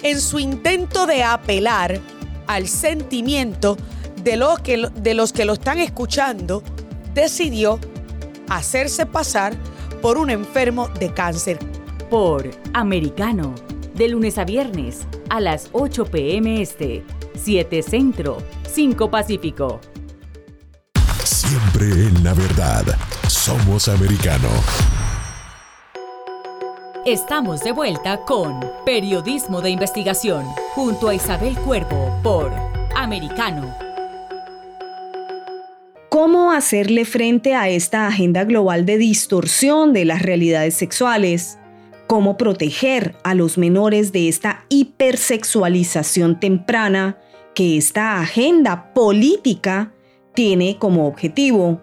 en 0.05 0.21
su 0.21 0.39
intento 0.39 1.07
de 1.07 1.25
apelar 1.25 1.99
al 2.47 2.69
sentimiento 2.69 3.77
de 4.23 4.37
los 4.37 4.61
que, 4.61 4.89
de 4.95 5.15
los, 5.15 5.33
que 5.33 5.45
lo 5.45 5.55
están 5.55 5.79
escuchando, 5.79 6.63
decidió 7.15 7.81
hacerse 8.49 9.07
pasar 9.07 9.57
por 10.01 10.19
un 10.19 10.31
enfermo 10.31 10.87
de 11.01 11.13
cáncer. 11.13 11.59
Por 12.09 12.49
Americano, 12.75 13.57
de 13.95 14.07
lunes 14.07 14.39
a 14.39 14.45
viernes 14.45 15.01
a 15.31 15.41
las 15.41 15.69
8 15.73 16.05
pm 16.05 16.63
este, 16.63 17.03
7 17.35 17.83
Centro, 17.83 18.39
5 18.73 19.11
Pacífico. 19.11 19.81
Siempre 21.25 21.87
en 21.87 22.23
la 22.23 22.35
verdad, 22.35 22.85
somos 23.27 23.89
americano. 23.89 24.49
Estamos 27.07 27.61
de 27.61 27.73
vuelta 27.73 28.23
con 28.25 28.61
Periodismo 28.87 29.61
de 29.61 29.69
Investigación 29.69 30.47
junto 30.75 31.09
a 31.09 31.15
Isabel 31.15 31.55
Cuervo 31.59 32.19
por 32.23 32.51
Americano. 32.97 33.77
¿Cómo 36.09 36.51
hacerle 36.51 37.05
frente 37.05 37.55
a 37.55 37.69
esta 37.69 38.07
agenda 38.07 38.45
global 38.45 38.87
de 38.87 38.97
distorsión 38.97 39.93
de 39.93 40.07
las 40.07 40.23
realidades 40.23 40.77
sexuales? 40.77 41.59
¿Cómo 42.07 42.39
proteger 42.39 43.17
a 43.23 43.35
los 43.35 43.59
menores 43.59 44.11
de 44.11 44.31
esta 44.31 44.65
hipersexualización 44.71 46.41
temprana 46.41 47.19
que 47.55 47.77
esta 47.77 48.19
agenda 48.19 48.95
política 48.95 49.93
tiene 50.33 50.79
como 50.79 51.07
objetivo? 51.07 51.83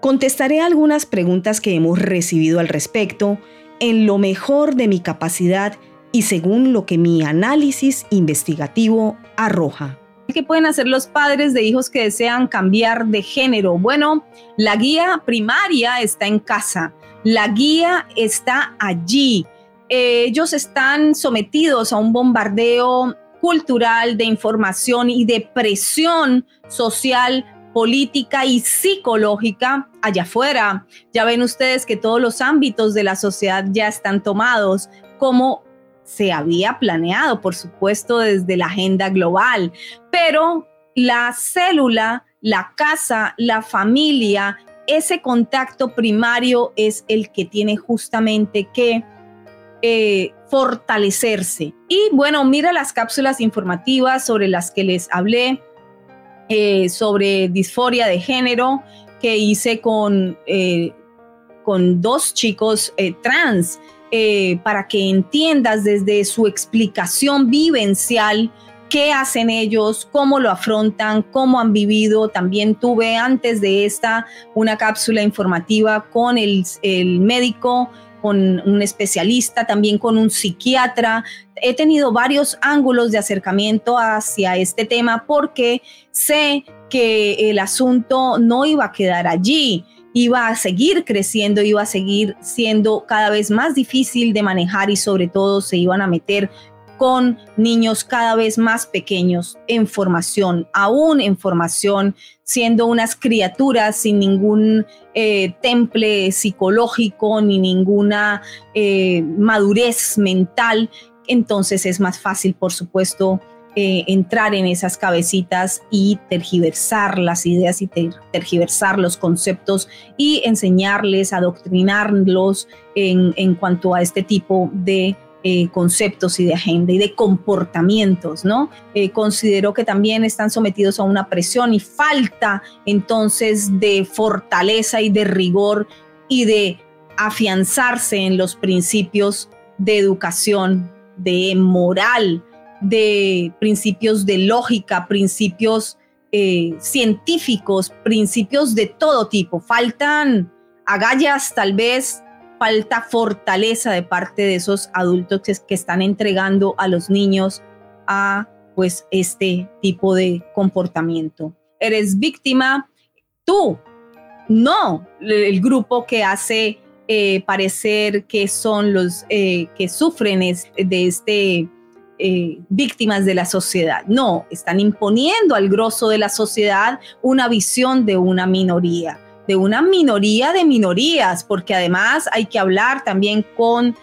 Contestaré 0.00 0.60
algunas 0.60 1.06
preguntas 1.06 1.60
que 1.60 1.74
hemos 1.74 1.98
recibido 1.98 2.60
al 2.60 2.68
respecto 2.68 3.38
en 3.80 4.06
lo 4.06 4.18
mejor 4.18 4.74
de 4.74 4.88
mi 4.88 5.00
capacidad 5.00 5.76
y 6.12 6.22
según 6.22 6.72
lo 6.72 6.86
que 6.86 6.96
mi 6.96 7.22
análisis 7.22 8.06
investigativo 8.10 9.16
arroja. 9.36 9.98
¿Qué 10.32 10.42
pueden 10.42 10.66
hacer 10.66 10.86
los 10.86 11.06
padres 11.06 11.52
de 11.52 11.62
hijos 11.62 11.90
que 11.90 12.04
desean 12.04 12.46
cambiar 12.46 13.06
de 13.06 13.22
género? 13.22 13.78
Bueno, 13.78 14.24
la 14.56 14.76
guía 14.76 15.22
primaria 15.24 16.00
está 16.00 16.26
en 16.26 16.38
casa, 16.38 16.94
la 17.24 17.48
guía 17.48 18.06
está 18.16 18.74
allí. 18.78 19.46
ellos 19.88 20.52
están 20.52 21.14
sometidos 21.14 21.92
a 21.92 21.98
un 21.98 22.12
bombardeo 22.12 23.14
cultural 23.40 24.16
de 24.16 24.24
información 24.24 25.10
y 25.10 25.26
de 25.26 25.40
presión 25.52 26.46
social 26.68 27.44
política 27.74 28.46
y 28.46 28.60
psicológica 28.60 29.90
allá 30.00 30.22
afuera. 30.22 30.86
Ya 31.12 31.24
ven 31.24 31.42
ustedes 31.42 31.84
que 31.84 31.96
todos 31.96 32.20
los 32.20 32.40
ámbitos 32.40 32.94
de 32.94 33.04
la 33.04 33.16
sociedad 33.16 33.66
ya 33.70 33.88
están 33.88 34.22
tomados 34.22 34.88
como 35.18 35.64
se 36.04 36.32
había 36.32 36.78
planeado, 36.78 37.40
por 37.40 37.54
supuesto, 37.54 38.18
desde 38.18 38.56
la 38.56 38.66
agenda 38.66 39.08
global, 39.10 39.72
pero 40.12 40.68
la 40.94 41.34
célula, 41.36 42.24
la 42.40 42.72
casa, 42.76 43.34
la 43.38 43.62
familia, 43.62 44.58
ese 44.86 45.20
contacto 45.20 45.94
primario 45.94 46.72
es 46.76 47.04
el 47.08 47.32
que 47.32 47.46
tiene 47.46 47.76
justamente 47.76 48.68
que 48.72 49.02
eh, 49.82 50.32
fortalecerse. 50.48 51.74
Y 51.88 52.08
bueno, 52.12 52.44
mira 52.44 52.72
las 52.72 52.92
cápsulas 52.92 53.40
informativas 53.40 54.24
sobre 54.24 54.46
las 54.46 54.70
que 54.70 54.84
les 54.84 55.08
hablé, 55.10 55.62
eh, 56.48 56.88
sobre 56.88 57.48
disforia 57.48 58.06
de 58.06 58.20
género, 58.20 58.82
que 59.20 59.36
hice 59.36 59.80
con, 59.80 60.38
eh, 60.46 60.92
con 61.64 62.00
dos 62.00 62.34
chicos 62.34 62.92
trans. 63.22 63.78
para 64.62 64.86
que 64.86 65.10
entiendas 65.10 65.82
desde 65.82 66.24
su 66.24 66.46
explicación 66.46 67.50
vivencial 67.50 68.48
qué 68.88 69.12
hacen 69.12 69.50
ellos, 69.50 70.08
cómo 70.12 70.38
lo 70.38 70.52
afrontan, 70.52 71.22
cómo 71.22 71.58
han 71.58 71.72
vivido. 71.72 72.28
También 72.28 72.76
tuve 72.76 73.16
antes 73.16 73.60
de 73.60 73.84
esta 73.84 74.24
una 74.54 74.78
cápsula 74.78 75.20
informativa 75.20 76.08
con 76.12 76.38
el, 76.38 76.64
el 76.82 77.18
médico 77.18 77.90
con 78.22 78.60
un 78.66 78.80
especialista, 78.80 79.66
también 79.66 79.98
con 79.98 80.16
un 80.16 80.30
psiquiatra. 80.30 81.24
He 81.66 81.72
tenido 81.72 82.12
varios 82.12 82.58
ángulos 82.60 83.10
de 83.10 83.16
acercamiento 83.16 83.96
hacia 83.96 84.54
este 84.58 84.84
tema 84.84 85.24
porque 85.26 85.80
sé 86.10 86.62
que 86.90 87.48
el 87.48 87.58
asunto 87.58 88.38
no 88.38 88.66
iba 88.66 88.84
a 88.84 88.92
quedar 88.92 89.26
allí, 89.26 89.82
iba 90.12 90.46
a 90.46 90.56
seguir 90.56 91.06
creciendo, 91.06 91.62
iba 91.62 91.80
a 91.80 91.86
seguir 91.86 92.36
siendo 92.42 93.06
cada 93.06 93.30
vez 93.30 93.50
más 93.50 93.74
difícil 93.74 94.34
de 94.34 94.42
manejar 94.42 94.90
y 94.90 94.96
sobre 94.96 95.26
todo 95.26 95.62
se 95.62 95.78
iban 95.78 96.02
a 96.02 96.06
meter 96.06 96.50
con 96.98 97.38
niños 97.56 98.04
cada 98.04 98.34
vez 98.36 98.58
más 98.58 98.86
pequeños 98.86 99.58
en 99.66 99.86
formación, 99.86 100.68
aún 100.74 101.20
en 101.22 101.36
formación, 101.36 102.14
siendo 102.42 102.86
unas 102.86 103.16
criaturas 103.16 103.96
sin 103.96 104.18
ningún 104.18 104.86
eh, 105.14 105.54
temple 105.62 106.30
psicológico 106.30 107.40
ni 107.40 107.58
ninguna 107.58 108.42
eh, 108.74 109.22
madurez 109.22 110.18
mental. 110.18 110.90
Entonces 111.26 111.86
es 111.86 112.00
más 112.00 112.18
fácil, 112.18 112.54
por 112.54 112.72
supuesto, 112.72 113.40
eh, 113.76 114.04
entrar 114.06 114.54
en 114.54 114.66
esas 114.66 114.96
cabecitas 114.96 115.82
y 115.90 116.20
tergiversar 116.30 117.18
las 117.18 117.44
ideas 117.44 117.82
y 117.82 117.90
tergiversar 118.32 119.00
los 119.00 119.16
conceptos 119.16 119.88
y 120.16 120.42
enseñarles, 120.44 121.32
adoctrinarlos 121.32 122.68
en, 122.94 123.34
en 123.36 123.56
cuanto 123.56 123.94
a 123.94 124.00
este 124.00 124.22
tipo 124.22 124.70
de 124.72 125.16
eh, 125.46 125.68
conceptos 125.72 126.40
y 126.40 126.46
de 126.46 126.54
agenda 126.54 126.90
y 126.94 126.96
de 126.96 127.14
comportamientos, 127.14 128.46
¿no? 128.46 128.70
Eh, 128.94 129.10
considero 129.10 129.74
que 129.74 129.84
también 129.84 130.24
están 130.24 130.48
sometidos 130.48 130.98
a 130.98 131.02
una 131.02 131.28
presión 131.28 131.74
y 131.74 131.80
falta 131.80 132.62
entonces 132.86 133.78
de 133.78 134.06
fortaleza 134.10 135.02
y 135.02 135.10
de 135.10 135.24
rigor 135.24 135.86
y 136.28 136.46
de 136.46 136.78
afianzarse 137.18 138.16
en 138.16 138.38
los 138.38 138.56
principios 138.56 139.50
de 139.76 139.98
educación, 139.98 140.90
de 141.16 141.54
moral, 141.56 142.44
de 142.80 143.52
principios 143.60 144.26
de 144.26 144.38
lógica, 144.38 145.06
principios 145.08 145.98
eh, 146.32 146.74
científicos, 146.78 147.92
principios 148.02 148.74
de 148.74 148.86
todo 148.86 149.28
tipo. 149.28 149.60
Faltan 149.60 150.52
agallas 150.86 151.54
tal 151.54 151.74
vez 151.74 152.22
falta 152.58 153.02
fortaleza 153.02 153.92
de 153.92 154.02
parte 154.02 154.42
de 154.42 154.54
esos 154.54 154.90
adultos 154.94 155.40
que, 155.66 155.74
están 155.74 156.02
entregando 156.02 156.74
a 156.78 156.88
los 156.88 157.10
niños 157.10 157.62
a 158.06 158.48
pues 158.74 159.06
este 159.10 159.70
tipo 159.82 160.14
de 160.14 160.42
comportamiento. 160.54 161.54
Eres 161.78 162.18
víctima 162.18 162.90
tú, 163.44 163.78
no 164.48 165.06
el 165.20 165.60
grupo 165.60 166.06
que 166.06 166.24
hace 166.24 166.80
eh, 167.08 167.42
parecer 167.46 168.24
que 168.24 168.48
son 168.48 168.92
los 168.92 169.26
eh, 169.28 169.66
que 169.76 169.88
sufren 169.88 170.40
de 170.40 171.06
este 171.06 171.68
eh, 172.18 172.58
víctimas 172.68 173.24
de 173.24 173.34
la 173.34 173.44
sociedad. 173.44 174.04
No, 174.06 174.46
están 174.50 174.80
imponiendo 174.80 175.54
al 175.54 175.68
grosso 175.68 176.08
de 176.08 176.18
la 176.18 176.28
sociedad 176.28 177.00
una 177.20 177.48
visión 177.48 178.06
de 178.06 178.16
una 178.16 178.46
minoría 178.46 179.20
de 179.46 179.56
una 179.56 179.82
minoría 179.82 180.54
de 180.54 180.64
minorías, 180.64 181.44
porque 181.44 181.74
además 181.74 182.30
hay 182.32 182.46
que 182.46 182.58
hablar 182.58 183.04
también 183.04 183.44
con 183.58 183.94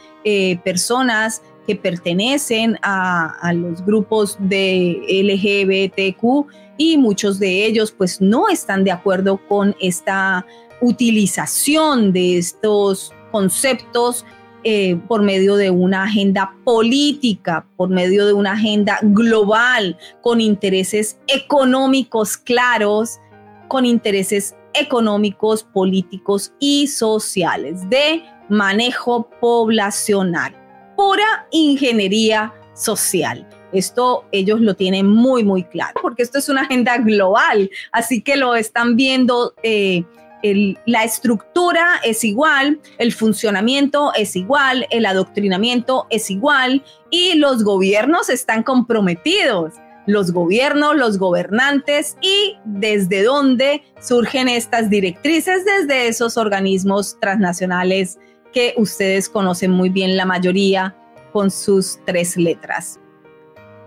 personas 0.64 1.42
que 1.66 1.76
pertenecen 1.76 2.78
a, 2.84 3.52
los 3.56 3.84
grupos 3.84 4.38
de 4.40 5.02
LGBTQ 5.10 6.48
y 6.78 6.98
muchos 6.98 7.40
de 7.40 7.66
ellos 7.66 7.92
pues 7.92 8.22
no 8.22 8.50
están 8.50 8.84
de 8.84 8.92
acuerdo 8.92 9.40
con 9.48 9.76
esta 9.80 10.46
utilización 10.82 12.12
de 12.12 12.38
estos 12.38 13.14
conceptos 13.32 14.26
eh, 14.64 15.00
por 15.08 15.24
medio 15.24 15.56
de 15.56 15.72
una 15.72 16.04
agenda 16.04 16.54
política, 16.64 17.66
por 17.78 17.90
medio 17.90 18.28
de 18.28 18.34
una 18.34 18.52
agenda 18.52 19.00
global, 19.02 19.98
con 20.22 20.40
intereses 20.40 21.18
económicos 21.28 22.38
claros, 22.38 23.20
con 23.68 23.86
intereses 23.86 24.56
económicos, 24.76 25.64
políticos 25.64 26.54
y 26.60 26.88
sociales 26.88 27.90
de 27.90 28.24
manejo 28.50 29.30
poblacional. 29.40 30.56
Pura 30.96 31.48
ingeniería 31.52 32.54
social. 32.76 33.48
Esto 33.72 34.26
ellos 34.32 34.62
lo 34.62 34.76
tienen 34.76 35.08
muy, 35.08 35.44
muy 35.44 35.64
claro, 35.64 36.00
porque 36.02 36.22
esto 36.24 36.38
es 36.38 36.50
una 36.50 36.64
agenda 36.64 36.98
global, 36.98 37.70
así 37.92 38.22
que 38.22 38.36
lo 38.36 38.56
están 38.56 38.96
viendo. 38.96 39.54
Eh, 39.64 40.04
la 40.86 41.04
estructura 41.04 42.00
es 42.04 42.24
igual, 42.24 42.80
el 42.98 43.14
funcionamiento 43.14 44.12
es 44.16 44.36
igual, 44.36 44.88
el 44.90 45.06
adoctrinamiento 45.06 46.08
es 46.10 46.30
igual 46.32 46.84
y 47.10 47.36
los 47.36 47.64
gobiernos 47.64 48.30
están 48.30 48.64
comprometidos 48.64 49.74
los 50.08 50.32
gobiernos, 50.32 50.96
los 50.96 51.18
gobernantes 51.18 52.18
y 52.22 52.58
desde 52.66 53.24
dónde 53.24 53.84
surgen 54.00 54.50
estas 54.50 54.90
directrices 54.90 55.64
desde 55.64 56.08
esos 56.08 56.38
organismos 56.38 57.18
transnacionales 57.20 58.18
que 58.52 58.74
ustedes 58.78 59.30
conocen 59.30 59.72
muy 59.72 59.90
bien 59.90 60.18
la 60.18 60.26
mayoría 60.26 60.96
con 61.32 61.52
sus 61.52 62.00
tres 62.06 62.36
letras. 62.36 63.00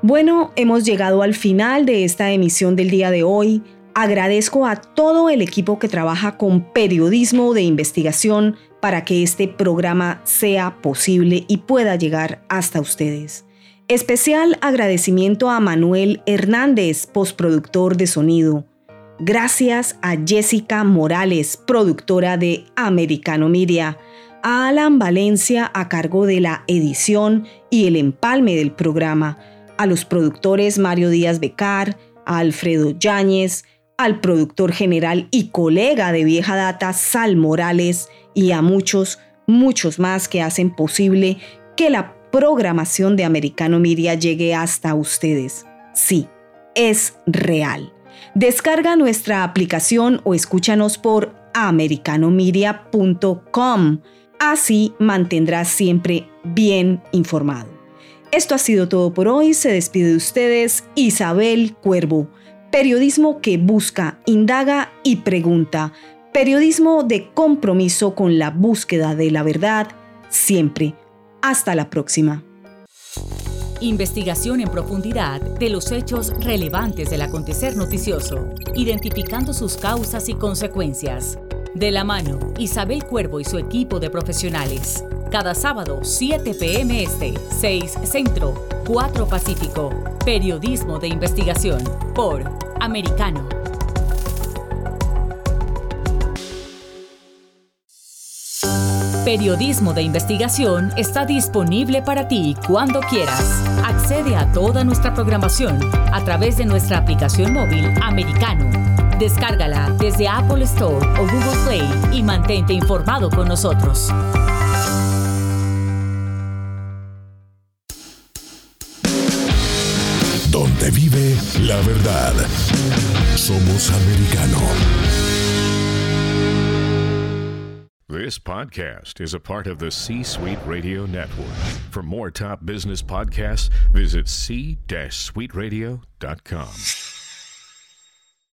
Bueno, 0.02 0.52
hemos 0.57 0.84
llegado 0.84 1.22
al 1.22 1.34
final 1.34 1.86
de 1.86 2.05
esta 2.05 2.30
emisión 2.30 2.76
del 2.76 2.90
día 2.90 3.11
de 3.11 3.22
hoy. 3.22 3.62
Agradezco 3.95 4.66
a 4.66 4.74
todo 4.74 5.30
el 5.30 5.40
equipo 5.40 5.78
que 5.78 5.88
trabaja 5.88 6.36
con 6.36 6.72
periodismo 6.72 7.55
de 7.55 7.62
investigación 7.62 8.57
para 8.80 9.05
que 9.05 9.22
este 9.22 9.47
programa 9.47 10.20
sea 10.24 10.82
posible 10.82 11.45
y 11.47 11.59
pueda 11.59 11.95
llegar 11.95 12.45
hasta 12.49 12.80
ustedes. 12.80 13.45
Especial 13.86 14.59
agradecimiento 14.62 15.49
a 15.49 15.61
Manuel 15.61 16.22
Hernández, 16.26 17.07
postproductor 17.07 17.97
de 17.97 18.09
sonido. 18.09 18.64
Gracias 19.20 19.97
a 20.03 20.16
Jessica 20.16 20.82
Morales, 20.82 21.57
productora 21.57 22.36
de 22.36 22.64
Americano 22.74 23.49
Media. 23.49 23.97
A 24.42 24.68
Alan 24.68 24.99
Valencia 24.99 25.70
a 25.72 25.88
cargo 25.88 26.26
de 26.26 26.40
la 26.40 26.64
edición 26.66 27.47
y 27.70 27.86
el 27.86 27.95
empalme 27.95 28.57
del 28.57 28.72
programa. 28.72 29.38
A 29.78 29.86
los 29.86 30.05
productores 30.05 30.78
Mario 30.78 31.11
Díaz 31.11 31.38
Becar, 31.38 31.97
a 32.26 32.38
Alfredo 32.38 32.90
Yáñez, 32.99 33.64
al 33.97 34.20
productor 34.20 34.72
general 34.72 35.28
y 35.30 35.49
colega 35.49 36.12
de 36.12 36.24
vieja 36.24 36.57
data 36.57 36.92
Sal 36.92 37.36
Morales 37.36 38.09
y 38.34 38.53
a 38.53 38.62
muchos, 38.62 39.18
muchos 39.47 39.99
más 39.99 40.28
que 40.28 40.42
hacen 40.42 40.74
posible 40.74 41.38
que 41.76 41.90
la 41.90 42.14
programación 42.30 43.16
de 43.16 43.24
Americano 43.24 43.78
Media 43.78 44.14
llegue 44.14 44.55
hasta 44.55 44.95
ustedes. 44.95 45.66
Sí, 45.95 46.28
es 46.74 47.14
real. 47.26 47.92
Descarga 48.34 48.97
nuestra 48.97 49.45
aplicación 49.45 50.20
o 50.24 50.34
escúchanos 50.34 50.99
por 50.99 51.32
americanomedia.com. 51.55 54.01
Así 54.40 54.92
mantendrás 54.99 55.68
siempre 55.68 56.28
bien 56.42 57.01
informado. 57.12 57.68
Esto 58.32 58.57
ha 58.57 58.59
sido 58.59 58.88
todo 58.88 59.14
por 59.14 59.28
hoy. 59.28 59.55
Se 59.55 59.70
despide 59.70 60.09
de 60.09 60.16
ustedes 60.16 60.82
Isabel 60.97 61.76
Cuervo. 61.80 62.26
Periodismo 62.75 63.41
que 63.41 63.57
busca, 63.57 64.18
indaga 64.27 64.91
y 65.05 65.18
pregunta. 65.18 65.93
Periodismo 66.33 67.05
de 67.05 67.31
compromiso 67.33 68.16
con 68.16 68.37
la 68.37 68.51
búsqueda 68.51 69.14
de 69.14 69.31
la 69.31 69.45
verdad 69.45 69.87
siempre 70.29 70.97
Hasta 71.41 71.77
la 71.77 71.89
próxima. 71.89 72.43
Investigación 73.79 74.61
en 74.61 74.70
profundidad 74.70 75.41
de 75.41 75.68
los 75.68 75.93
hechos 75.93 76.33
relevantes 76.41 77.11
del 77.11 77.22
acontecer 77.22 77.77
noticioso, 77.77 78.49
identificando 78.75 79.55
sus 79.55 79.77
causas 79.77 80.29
y 80.29 80.35
consecuencias. 80.35 81.39
De 81.75 81.91
la 81.91 82.05
mano, 82.05 82.39
Isabel 82.57 83.03
Cuervo 83.03 83.41
y 83.41 83.45
su 83.45 83.59
equipo 83.59 83.99
de 83.99 84.09
profesionales. 84.09 85.05
Cada 85.33 85.57
sábado, 85.57 86.01
7 86.05 86.55
p.m. 86.55 87.03
Este, 87.03 87.35
6 87.51 87.99
Centro, 88.05 88.55
4 88.87 89.27
Pacífico. 89.27 89.91
Periodismo 90.25 91.01
de 91.01 91.09
investigación 91.09 91.83
por 92.14 92.45
Americano. 92.79 93.49
Periodismo 99.25 99.95
de 99.95 100.03
investigación 100.03 100.93
está 100.97 101.27
disponible 101.27 102.03
para 102.03 102.29
ti 102.29 102.55
cuando 102.68 103.01
quieras. 103.01 103.64
Accede 103.85 104.37
a 104.37 104.53
toda 104.53 104.85
nuestra 104.85 105.12
programación 105.12 105.81
a 106.12 106.22
través 106.25 106.57
de 106.57 106.66
nuestra 106.66 106.99
aplicación 106.99 107.53
móvil 107.53 107.93
americano. 108.01 108.93
Descárgala 109.18 109.90
desde 109.98 110.28
Apple 110.28 110.62
Store 110.64 111.04
o 111.18 111.26
Google 111.26 111.56
Play 111.64 111.82
y 112.12 112.22
mantente 112.22 112.72
informado 112.72 113.30
con 113.30 113.48
nosotros. 113.48 114.10
Donde 120.50 120.90
vive 120.90 121.36
la 121.62 121.80
verdad. 121.82 122.34
Somos 123.36 123.90
americano. 123.90 124.58
This 128.08 128.38
podcast 128.38 129.20
is 129.20 129.34
a 129.34 129.40
part 129.40 129.66
of 129.66 129.78
the 129.78 129.90
C 129.90 130.22
Suite 130.22 130.58
Radio 130.64 131.04
Network. 131.04 131.52
For 131.90 132.02
more 132.02 132.30
top 132.30 132.64
business 132.64 133.02
podcasts, 133.02 133.68
visit 133.92 134.28
c-suiteradio.com. 134.28 137.13